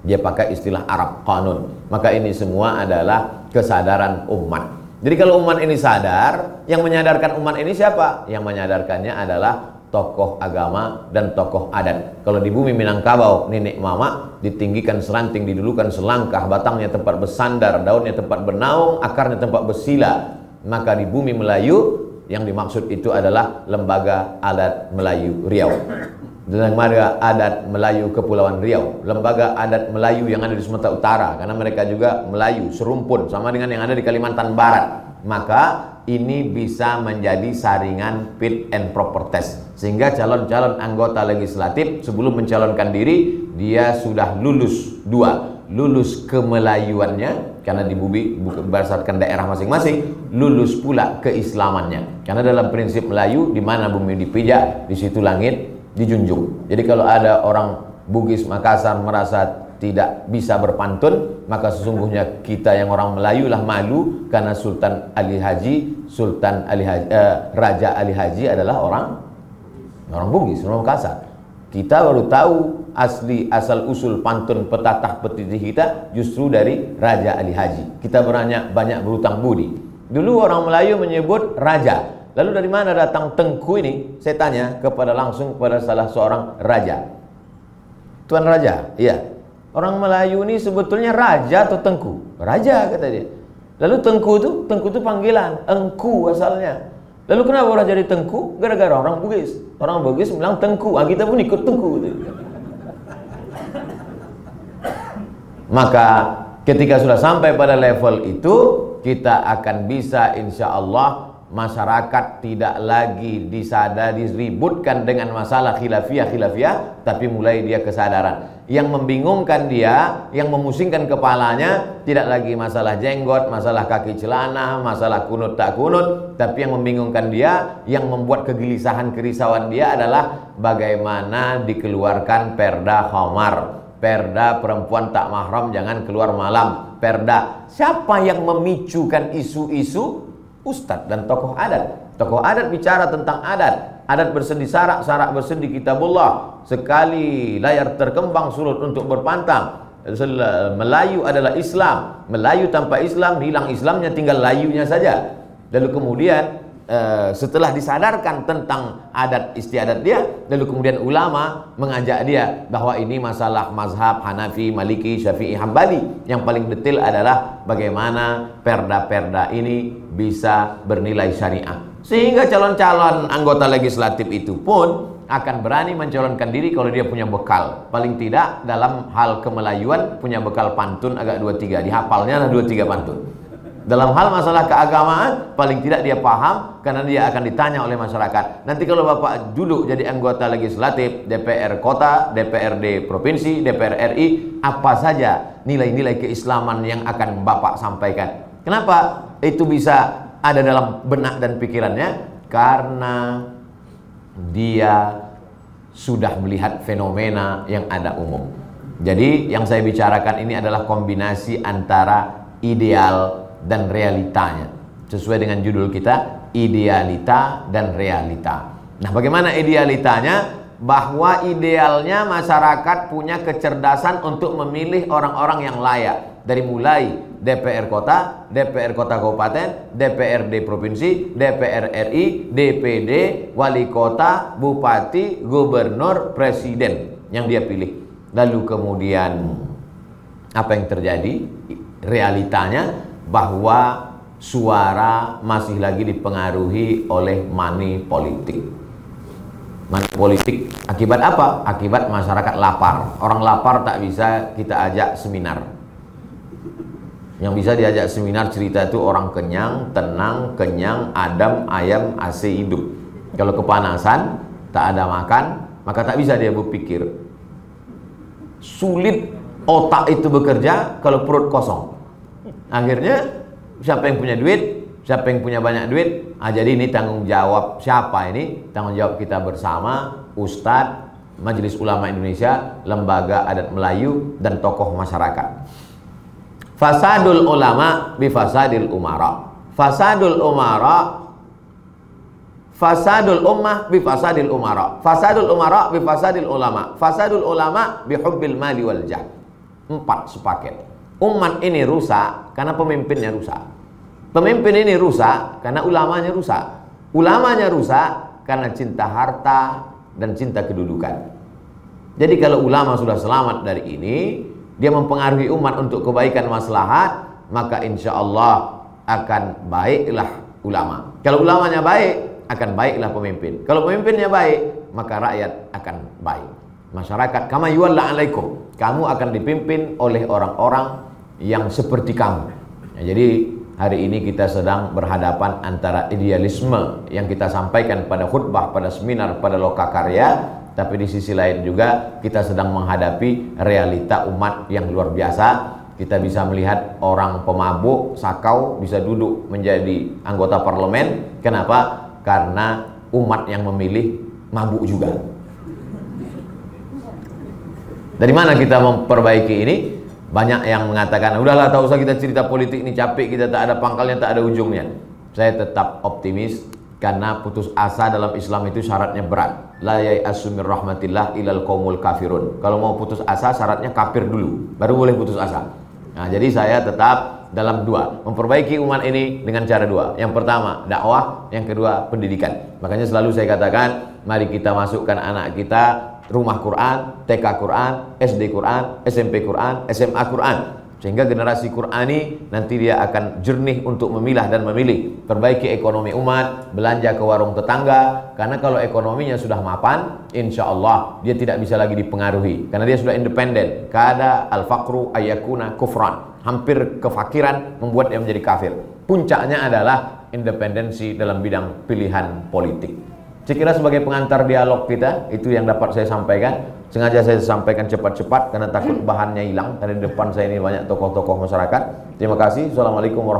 Dia 0.00 0.16
pakai 0.16 0.56
istilah 0.56 0.88
Arab 0.88 1.28
kanun. 1.28 1.68
Maka 1.92 2.08
ini 2.16 2.32
semua 2.32 2.80
adalah 2.80 3.44
kesadaran 3.52 4.24
umat. 4.32 4.79
Jadi 5.00 5.14
kalau 5.16 5.40
umat 5.40 5.64
ini 5.64 5.80
sadar, 5.80 6.64
yang 6.68 6.84
menyadarkan 6.84 7.40
umat 7.40 7.56
ini 7.56 7.72
siapa? 7.72 8.28
Yang 8.28 8.42
menyadarkannya 8.44 9.12
adalah 9.16 9.80
tokoh 9.88 10.36
agama 10.38 11.08
dan 11.08 11.32
tokoh 11.32 11.72
adat. 11.72 12.20
Kalau 12.20 12.36
di 12.38 12.52
bumi 12.52 12.76
Minangkabau, 12.76 13.48
nenek 13.48 13.80
mama 13.80 14.36
ditinggikan 14.44 15.00
seranting, 15.00 15.48
didulukan 15.48 15.88
selangkah, 15.88 16.44
batangnya 16.44 16.92
tempat 16.92 17.16
bersandar, 17.16 17.80
daunnya 17.80 18.12
tempat 18.12 18.44
bernaung, 18.44 19.00
akarnya 19.00 19.40
tempat 19.40 19.64
bersila. 19.64 20.36
Maka 20.68 20.92
di 20.92 21.08
bumi 21.08 21.32
Melayu 21.32 22.06
yang 22.28 22.44
dimaksud 22.44 22.92
itu 22.92 23.08
adalah 23.08 23.64
Lembaga 23.64 24.36
Adat 24.44 24.92
Melayu 24.92 25.48
Riau. 25.48 25.72
Lembaga 26.50 27.22
Adat 27.22 27.70
Melayu 27.70 28.10
Kepulauan 28.10 28.58
Riau, 28.58 29.06
Lembaga 29.06 29.54
Adat 29.54 29.94
Melayu 29.94 30.26
yang 30.26 30.42
ada 30.42 30.58
di 30.58 30.62
Sumatera 30.66 30.90
Utara, 30.90 31.28
karena 31.38 31.54
mereka 31.54 31.86
juga 31.86 32.26
Melayu 32.26 32.74
serumpun 32.74 33.30
sama 33.30 33.54
dengan 33.54 33.70
yang 33.70 33.86
ada 33.86 33.94
di 33.94 34.02
Kalimantan 34.02 34.58
Barat. 34.58 35.14
Maka 35.22 35.90
ini 36.10 36.50
bisa 36.50 36.98
menjadi 36.98 37.54
saringan 37.54 38.34
fit 38.40 38.66
and 38.74 38.90
proper 38.90 39.30
test 39.30 39.62
sehingga 39.78 40.10
calon-calon 40.10 40.82
anggota 40.82 41.22
legislatif 41.22 42.02
sebelum 42.02 42.40
mencalonkan 42.40 42.90
diri 42.90 43.46
dia 43.54 43.94
sudah 44.00 44.34
lulus 44.40 45.04
dua 45.06 45.62
lulus 45.70 46.26
kemelayuannya 46.26 47.62
karena 47.62 47.84
di 47.86 47.94
bumi 47.94 48.40
berdasarkan 48.42 49.22
daerah 49.22 49.46
masing-masing 49.46 50.32
lulus 50.34 50.74
pula 50.80 51.22
keislamannya 51.22 52.26
karena 52.26 52.42
dalam 52.42 52.72
prinsip 52.74 53.06
Melayu 53.06 53.54
di 53.54 53.62
mana 53.62 53.86
bumi 53.86 54.18
dipijak 54.18 54.90
di 54.90 54.96
situ 54.98 55.22
langit 55.22 55.79
dijunjung 55.96 56.70
jadi 56.70 56.82
kalau 56.86 57.04
ada 57.06 57.42
orang 57.46 57.88
Bugis 58.10 58.42
Makassar 58.46 58.98
merasa 59.02 59.70
tidak 59.80 60.28
bisa 60.28 60.60
berpantun 60.60 61.46
maka 61.48 61.72
sesungguhnya 61.72 62.44
kita 62.44 62.76
yang 62.76 62.92
orang 62.92 63.16
Melayu 63.16 63.48
lah 63.48 63.64
malu 63.64 64.28
karena 64.28 64.52
Sultan 64.52 65.14
Ali 65.16 65.40
Haji 65.40 66.06
Sultan 66.10 66.68
Ali 66.68 66.84
Haji, 66.84 67.06
eh, 67.08 67.34
Raja 67.56 67.96
Ali 67.96 68.12
Haji 68.12 68.44
adalah 68.50 68.76
orang 68.82 69.06
orang 70.12 70.28
Bugis 70.28 70.60
orang 70.66 70.84
Makassar 70.84 71.30
kita 71.70 72.02
baru 72.02 72.26
tahu 72.26 72.56
asli 72.98 73.46
asal 73.46 73.86
usul 73.86 74.26
pantun 74.26 74.66
petatah 74.66 75.22
petitih 75.22 75.70
kita 75.70 76.10
justru 76.10 76.50
dari 76.50 76.98
Raja 76.98 77.38
Ali 77.38 77.54
Haji. 77.54 78.02
Kita 78.02 78.26
banyak 78.26 78.74
banyak 78.74 78.98
berutang 79.06 79.38
budi. 79.38 79.70
Dulu 80.10 80.42
orang 80.42 80.66
Melayu 80.66 80.98
menyebut 80.98 81.54
raja. 81.54 82.19
Lalu 82.38 82.50
dari 82.54 82.70
mana 82.70 82.94
datang 82.94 83.34
tengku 83.34 83.82
ini? 83.82 84.22
Saya 84.22 84.38
tanya 84.38 84.78
kepada 84.78 85.10
langsung 85.10 85.58
kepada 85.58 85.82
salah 85.82 86.06
seorang 86.06 86.62
raja. 86.62 87.10
Tuan 88.30 88.46
raja, 88.46 88.94
iya. 88.94 89.18
Orang 89.74 89.98
Melayu 89.98 90.46
ini 90.46 90.58
sebetulnya 90.58 91.10
raja 91.10 91.66
atau 91.66 91.78
tengku? 91.82 92.38
Raja 92.38 92.90
kata 92.90 93.06
dia. 93.10 93.26
Lalu 93.82 93.96
tengku 94.02 94.32
itu, 94.38 94.50
tengku 94.70 94.86
itu 94.94 95.00
panggilan, 95.02 95.66
engku 95.66 96.30
asalnya. 96.30 96.90
Lalu 97.30 97.42
kenapa 97.46 97.68
orang 97.70 97.86
jadi 97.86 98.04
tengku? 98.06 98.58
Gara-gara 98.58 98.94
orang 98.94 99.22
Bugis. 99.22 99.54
Orang 99.78 100.02
Bugis 100.02 100.34
bilang 100.34 100.58
tengku, 100.58 100.98
ah, 100.98 101.06
kita 101.06 101.26
pun 101.26 101.38
ikut 101.38 101.60
tengku. 101.62 101.90
Maka 105.70 106.08
ketika 106.66 106.98
sudah 106.98 107.18
sampai 107.18 107.54
pada 107.54 107.78
level 107.78 108.26
itu, 108.26 108.56
kita 109.06 109.46
akan 109.58 109.86
bisa 109.86 110.34
insya 110.34 110.74
Allah 110.74 111.29
masyarakat 111.50 112.40
tidak 112.40 112.78
lagi 112.78 113.50
disadari 113.50 114.30
ributkan 114.30 115.02
dengan 115.02 115.34
masalah 115.34 115.76
khilafiyah 115.76 116.30
khilafiyah 116.30 116.74
tapi 117.02 117.26
mulai 117.26 117.66
dia 117.66 117.82
kesadaran 117.82 118.60
yang 118.70 118.86
membingungkan 118.86 119.66
dia, 119.66 120.30
yang 120.30 120.46
memusingkan 120.46 121.10
kepalanya 121.10 121.98
tidak 122.06 122.30
lagi 122.30 122.54
masalah 122.54 123.02
jenggot, 123.02 123.50
masalah 123.50 123.90
kaki 123.90 124.14
celana, 124.14 124.78
masalah 124.78 125.26
kunut 125.26 125.58
tak 125.58 125.74
kunut, 125.74 126.38
tapi 126.38 126.62
yang 126.62 126.78
membingungkan 126.78 127.34
dia, 127.34 127.82
yang 127.90 128.06
membuat 128.06 128.46
kegelisahan 128.46 129.10
kerisauan 129.10 129.74
dia 129.74 129.98
adalah 129.98 130.54
bagaimana 130.54 131.66
dikeluarkan 131.66 132.54
perda 132.54 133.10
khamar, 133.10 133.54
perda 133.98 134.62
perempuan 134.62 135.10
tak 135.10 135.26
mahram 135.34 135.74
jangan 135.74 136.06
keluar 136.06 136.30
malam, 136.30 136.94
perda. 137.02 137.66
Siapa 137.66 138.22
yang 138.22 138.46
memicukan 138.46 139.34
isu-isu? 139.34 140.29
Ustadz 140.60 141.08
dan 141.08 141.24
tokoh 141.24 141.56
adat. 141.56 142.14
Tokoh 142.20 142.44
adat 142.44 142.68
bicara 142.68 143.08
tentang 143.08 143.40
adat, 143.40 144.04
adat 144.04 144.36
bersendi 144.36 144.68
sarak, 144.68 145.00
sarak 145.08 145.32
bersendi 145.32 145.72
kitabullah. 145.72 146.60
Sekali 146.68 147.56
layar 147.56 147.96
terkembang 147.96 148.52
surut 148.52 148.76
untuk 148.84 149.08
berpantang. 149.08 149.88
Melayu 150.76 151.24
adalah 151.24 151.56
Islam. 151.56 152.28
Melayu 152.28 152.68
tanpa 152.68 153.00
Islam, 153.00 153.40
hilang 153.40 153.72
Islamnya 153.72 154.12
tinggal 154.12 154.36
layunya 154.36 154.84
saja. 154.84 155.32
Lalu 155.72 155.88
kemudian 155.96 156.59
eh, 156.90 157.30
setelah 157.32 157.70
disadarkan 157.70 158.42
tentang 158.44 159.06
adat 159.14 159.54
istiadat 159.54 160.02
dia, 160.02 160.26
lalu 160.50 160.66
kemudian 160.66 160.98
ulama 160.98 161.70
mengajak 161.78 162.26
dia 162.26 162.66
bahwa 162.66 162.98
ini 162.98 163.22
masalah 163.22 163.70
mazhab 163.70 164.20
Hanafi, 164.26 164.74
Maliki, 164.74 165.22
Syafi'i, 165.22 165.54
Hambali. 165.54 166.26
Yang 166.26 166.42
paling 166.42 166.64
detail 166.66 166.98
adalah 166.98 167.62
bagaimana 167.64 168.58
perda-perda 168.66 169.54
ini 169.54 169.94
bisa 169.94 170.82
bernilai 170.82 171.30
syariah. 171.30 171.78
Sehingga 172.02 172.48
calon-calon 172.48 173.30
anggota 173.30 173.68
legislatif 173.68 174.26
itu 174.32 174.56
pun 174.56 175.20
akan 175.30 175.62
berani 175.62 175.94
mencalonkan 175.94 176.50
diri 176.50 176.74
kalau 176.74 176.90
dia 176.90 177.06
punya 177.06 177.22
bekal. 177.22 177.86
Paling 177.94 178.18
tidak 178.18 178.66
dalam 178.66 179.14
hal 179.14 179.38
kemelayuan 179.38 180.18
punya 180.18 180.42
bekal 180.42 180.74
pantun 180.74 181.14
agak 181.14 181.38
dua 181.38 181.54
tiga. 181.54 181.78
Dihafalnya 181.86 182.44
lah 182.44 182.48
dua 182.50 182.66
tiga 182.66 182.82
pantun. 182.82 183.39
Dalam 183.80 184.12
hal 184.12 184.28
masalah 184.28 184.68
keagamaan, 184.68 185.56
paling 185.56 185.80
tidak 185.80 186.04
dia 186.04 186.20
paham 186.20 186.84
karena 186.84 187.00
dia 187.00 187.20
akan 187.32 187.42
ditanya 187.48 187.80
oleh 187.80 187.96
masyarakat. 187.96 188.68
Nanti 188.68 188.84
kalau 188.84 189.08
Bapak 189.08 189.56
duduk 189.56 189.88
jadi 189.88 190.04
anggota 190.12 190.52
legislatif, 190.52 191.24
DPR 191.24 191.80
kota, 191.80 192.28
DPRD 192.36 193.08
provinsi, 193.08 193.64
DPR 193.64 194.12
RI, 194.12 194.60
apa 194.60 194.92
saja 195.00 195.64
nilai-nilai 195.64 196.20
keislaman 196.20 196.84
yang 196.84 197.08
akan 197.08 197.40
Bapak 197.40 197.80
sampaikan. 197.80 198.44
Kenapa 198.68 199.28
itu 199.40 199.64
bisa 199.64 200.28
ada 200.44 200.60
dalam 200.60 201.00
benak 201.08 201.40
dan 201.40 201.56
pikirannya? 201.56 202.08
Karena 202.52 203.48
dia 204.52 205.24
sudah 205.96 206.36
melihat 206.36 206.84
fenomena 206.84 207.64
yang 207.64 207.88
ada 207.88 208.12
umum. 208.20 208.44
Jadi 209.00 209.48
yang 209.48 209.64
saya 209.64 209.80
bicarakan 209.80 210.44
ini 210.44 210.60
adalah 210.60 210.84
kombinasi 210.84 211.64
antara 211.64 212.52
ideal 212.60 213.48
dan 213.64 213.90
realitanya. 213.92 214.70
Sesuai 215.10 215.42
dengan 215.42 215.58
judul 215.60 215.90
kita, 215.90 216.48
idealita 216.54 217.66
dan 217.70 217.94
realita. 217.94 218.78
Nah, 219.00 219.10
bagaimana 219.10 219.54
idealitanya? 219.56 220.60
Bahwa 220.80 221.44
idealnya 221.44 222.24
masyarakat 222.24 223.12
punya 223.12 223.44
kecerdasan 223.44 224.24
untuk 224.24 224.56
memilih 224.56 225.12
orang-orang 225.12 225.68
yang 225.68 225.76
layak. 225.76 226.40
Dari 226.40 226.64
mulai 226.64 227.20
DPR 227.36 227.84
kota, 227.92 228.48
DPR 228.48 228.96
kota 228.96 229.20
kabupaten, 229.20 229.92
DPRD 229.92 230.64
provinsi, 230.64 231.36
DPR 231.36 231.92
RI, 231.92 232.48
DPD, 232.48 233.10
wali 233.52 233.92
kota, 233.92 234.56
bupati, 234.56 235.44
gubernur, 235.44 236.32
presiden 236.32 237.20
yang 237.28 237.44
dia 237.44 237.60
pilih. 237.60 238.00
Lalu 238.32 238.60
kemudian 238.64 239.32
apa 240.56 240.70
yang 240.80 240.88
terjadi? 240.88 241.34
Realitanya 242.00 243.09
bahwa 243.30 244.10
suara 244.42 245.38
masih 245.40 245.78
lagi 245.78 246.02
dipengaruhi 246.02 247.06
oleh 247.06 247.46
money 247.46 248.02
politik. 248.02 248.58
Money 249.90 250.10
politik 250.14 250.66
akibat 250.90 251.22
apa? 251.22 251.62
Akibat 251.66 252.10
masyarakat 252.10 252.54
lapar. 252.58 253.14
Orang 253.22 253.40
lapar 253.42 253.86
tak 253.86 254.02
bisa 254.02 254.54
kita 254.58 254.74
ajak 254.90 255.14
seminar. 255.14 255.62
Yang 257.40 257.54
bisa 257.64 257.72
diajak 257.72 258.06
seminar 258.12 258.52
cerita 258.52 258.84
itu 258.84 259.00
orang 259.00 259.32
kenyang, 259.32 259.96
tenang, 259.96 260.52
kenyang, 260.60 261.08
adam, 261.16 261.64
ayam, 261.72 262.12
AC 262.20 262.44
hidup. 262.52 262.84
Kalau 263.32 263.56
kepanasan, 263.56 264.36
tak 264.74 264.92
ada 264.92 265.08
makan, 265.08 265.44
maka 265.88 266.04
tak 266.04 266.20
bisa 266.20 266.36
dia 266.36 266.52
berpikir 266.52 267.30
sulit 268.60 269.32
otak 269.64 270.12
itu 270.12 270.28
bekerja 270.28 271.00
kalau 271.00 271.24
perut 271.24 271.48
kosong. 271.48 271.99
Akhirnya 272.70 273.26
siapa 273.82 274.06
yang 274.06 274.22
punya 274.22 274.36
duit, 274.38 274.86
siapa 275.02 275.26
yang 275.26 275.42
punya 275.42 275.58
banyak 275.58 275.90
duit, 275.90 276.08
ah, 276.38 276.54
jadi 276.54 276.78
ini 276.78 276.86
tanggung 276.94 277.26
jawab 277.26 277.82
siapa 277.82 278.30
ini? 278.30 278.70
Tanggung 278.70 278.94
jawab 278.94 279.18
kita 279.18 279.42
bersama, 279.42 280.22
Ustadz, 280.38 281.10
Majelis 281.42 281.74
Ulama 281.76 282.06
Indonesia, 282.06 282.78
Lembaga 282.86 283.44
Adat 283.50 283.74
Melayu, 283.74 284.38
dan 284.38 284.62
tokoh 284.62 284.94
masyarakat. 284.94 285.66
Fasadul 286.78 287.44
ulama 287.44 288.16
bifasadil 288.16 288.88
umara. 288.88 289.52
Fasadul 289.76 290.40
umara 290.40 291.20
Fasadul 292.80 293.44
ummah 293.44 293.92
bi 293.92 294.00
fasadil 294.00 294.48
umara. 294.48 295.04
Fasadul 295.04 295.52
umara 295.52 295.92
bi 295.92 296.00
fasadil 296.00 296.48
ulama. 296.48 296.96
Fasadul 296.96 297.44
ulama 297.44 298.08
bi 298.08 298.16
hubbil 298.16 298.56
mali 298.56 298.80
wal 298.80 299.04
jah. 299.04 299.20
Empat 299.92 300.32
sepaket. 300.32 300.89
Umat 301.20 301.60
ini 301.60 301.84
rusak 301.84 302.56
karena 302.56 302.72
pemimpinnya 302.72 303.28
rusak. 303.28 303.60
Pemimpin 304.32 304.72
ini 304.72 304.96
rusak 304.96 305.60
karena 305.60 305.84
ulamanya 305.84 306.32
rusak. 306.32 306.64
Ulamanya 307.12 307.68
rusak 307.68 308.08
karena 308.48 308.72
cinta 308.72 309.04
harta 309.04 309.84
dan 310.16 310.32
cinta 310.32 310.64
kedudukan. 310.64 311.12
Jadi 312.16 312.34
kalau 312.40 312.64
ulama 312.64 312.96
sudah 312.96 313.20
selamat 313.20 313.68
dari 313.68 313.84
ini, 313.84 314.18
dia 314.80 314.88
mempengaruhi 314.88 315.52
umat 315.52 315.76
untuk 315.76 316.08
kebaikan 316.08 316.48
maslahat, 316.48 317.28
maka 317.52 317.84
insya 317.84 318.16
Allah 318.16 318.80
akan 319.04 319.68
baiklah 319.68 320.30
ulama. 320.64 321.12
Kalau 321.20 321.44
ulamanya 321.44 321.84
baik, 321.84 322.48
akan 322.48 322.68
baiklah 322.74 323.10
pemimpin. 323.12 323.52
Kalau 323.68 323.84
pemimpinnya 323.84 324.26
baik, 324.26 324.90
maka 324.96 325.20
rakyat 325.20 325.52
akan 325.76 325.96
baik. 326.24 326.50
Masyarakat 326.96 327.42
kama 327.46 327.70
yuwalla 327.70 328.16
alaikum. 328.16 328.58
Kamu 328.74 329.04
akan 329.04 329.28
dipimpin 329.36 330.00
oleh 330.00 330.24
orang-orang 330.24 331.09
yang 331.40 331.72
seperti 331.72 332.12
kamu. 332.12 332.52
Ya, 333.00 333.12
jadi 333.12 333.28
hari 333.80 334.06
ini 334.06 334.28
kita 334.28 334.46
sedang 334.46 334.92
berhadapan 334.92 335.64
antara 335.64 336.06
idealisme 336.12 337.08
yang 337.08 337.26
kita 337.26 337.48
sampaikan 337.48 338.06
pada 338.06 338.28
khutbah, 338.28 338.70
pada 338.70 338.92
seminar, 338.92 339.40
pada 339.40 339.56
lokakarya, 339.56 340.28
tapi 340.76 341.00
di 341.00 341.06
sisi 341.08 341.32
lain 341.32 341.64
juga 341.64 342.20
kita 342.20 342.44
sedang 342.44 342.70
menghadapi 342.76 343.58
realita 343.58 344.28
umat 344.28 344.68
yang 344.68 344.86
luar 344.92 345.10
biasa. 345.10 345.80
Kita 345.96 346.16
bisa 346.16 346.48
melihat 346.48 346.96
orang 347.04 347.44
pemabuk, 347.44 348.16
sakau 348.16 348.80
bisa 348.80 349.00
duduk 349.00 349.52
menjadi 349.52 350.08
anggota 350.24 350.64
parlemen. 350.64 351.40
Kenapa? 351.44 352.10
karena 352.24 352.96
umat 353.10 353.48
yang 353.48 353.64
memilih 353.66 354.20
mabuk 354.52 354.84
juga. 354.84 355.18
Dari 358.20 358.32
mana 358.36 358.52
kita 358.52 358.76
memperbaiki 358.84 359.56
ini? 359.64 359.76
Banyak 360.30 360.62
yang 360.62 360.86
mengatakan, 360.86 361.42
udahlah 361.42 361.74
tak 361.74 361.82
usah 361.82 361.98
kita 361.98 362.14
cerita 362.14 362.46
politik 362.46 362.86
ini 362.86 362.94
capek, 362.94 363.34
kita 363.34 363.50
tak 363.50 363.66
ada 363.66 363.74
pangkalnya, 363.82 364.22
tak 364.22 364.38
ada 364.38 364.40
ujungnya. 364.46 364.86
Saya 365.34 365.58
tetap 365.58 366.06
optimis 366.06 366.62
karena 367.02 367.42
putus 367.42 367.74
asa 367.74 368.06
dalam 368.14 368.38
Islam 368.38 368.70
itu 368.70 368.78
syaratnya 368.78 369.26
berat. 369.26 369.82
La 369.82 369.98
asumir 370.30 370.62
rahmatillah 370.62 371.34
ilal 371.34 371.66
qaumul 371.66 371.98
kafirun. 371.98 372.62
Kalau 372.62 372.78
mau 372.78 372.94
putus 372.94 373.18
asa 373.26 373.50
syaratnya 373.50 373.90
kafir 373.90 374.22
dulu, 374.22 374.78
baru 374.78 374.94
boleh 374.94 375.14
putus 375.18 375.34
asa. 375.34 375.66
Nah, 376.14 376.26
jadi 376.30 376.46
saya 376.50 376.78
tetap 376.86 377.40
dalam 377.50 377.82
dua 377.82 378.22
memperbaiki 378.22 378.78
umat 378.78 379.02
ini 379.02 379.42
dengan 379.42 379.66
cara 379.66 379.82
dua 379.82 380.14
yang 380.14 380.30
pertama 380.30 380.86
dakwah 380.86 381.50
yang 381.50 381.66
kedua 381.66 382.06
pendidikan 382.06 382.78
makanya 382.78 383.10
selalu 383.10 383.34
saya 383.34 383.50
katakan 383.50 384.22
mari 384.22 384.46
kita 384.46 384.70
masukkan 384.70 385.18
anak 385.18 385.58
kita 385.58 386.14
rumah 386.30 386.62
Quran 386.62 387.26
TK 387.26 387.46
Quran 387.58 387.92
SD 388.22 388.42
Quran 388.54 389.02
SMP 389.04 389.42
Quran 389.42 389.90
SMA 389.90 390.22
Quran. 390.30 390.80
Sehingga 391.00 391.24
generasi 391.24 391.72
Qurani 391.72 392.52
nanti 392.52 392.76
dia 392.76 393.00
akan 393.00 393.40
jernih 393.40 393.80
untuk 393.88 394.12
memilah 394.12 394.52
dan 394.52 394.68
memilih. 394.68 395.24
Perbaiki 395.24 395.72
ekonomi 395.72 396.12
umat 396.12 396.76
belanja 396.76 397.16
ke 397.16 397.24
warung 397.24 397.56
tetangga. 397.56 398.36
Karena 398.36 398.60
kalau 398.60 398.76
ekonominya 398.76 399.40
sudah 399.40 399.64
mapan 399.64 400.28
insya 400.36 400.68
Allah 400.68 401.16
dia 401.24 401.32
tidak 401.32 401.56
bisa 401.64 401.80
lagi 401.80 401.96
dipengaruhi. 401.96 402.68
Karena 402.68 402.84
dia 402.84 403.00
sudah 403.00 403.16
independen. 403.16 403.88
Kada 403.88 404.52
al-faqru 404.52 405.08
ayakuna 405.16 405.72
kufran. 405.80 406.36
Hampir 406.44 407.00
kefakiran 407.00 407.80
membuat 407.80 408.12
dia 408.12 408.20
menjadi 408.20 408.40
kafir. 408.44 408.72
Puncaknya 409.08 409.72
adalah 409.72 410.28
independensi 410.36 411.16
dalam 411.16 411.40
bidang 411.40 411.88
pilihan 411.88 412.52
politik. 412.52 413.09
Saya 413.50 413.66
kira 413.66 413.74
sebagai 413.74 414.06
pengantar 414.06 414.46
dialog 414.46 414.86
kita, 414.86 415.26
itu 415.34 415.50
yang 415.50 415.66
dapat 415.66 415.90
saya 415.90 416.06
sampaikan. 416.06 416.70
Sengaja 416.94 417.18
saya 417.18 417.42
sampaikan 417.42 417.90
cepat-cepat 417.90 418.54
karena 418.54 418.70
takut 418.70 419.02
bahannya 419.02 419.42
hilang. 419.42 419.74
Karena 419.82 419.98
di 419.98 420.06
depan 420.06 420.30
saya 420.30 420.54
ini 420.54 420.62
banyak 420.62 420.86
tokoh-tokoh 420.86 421.50
masyarakat. 421.50 421.82
Terima 422.14 422.38
kasih. 422.38 422.70
Assalamualaikum 422.70 423.26
warahmatullahi 423.26 423.38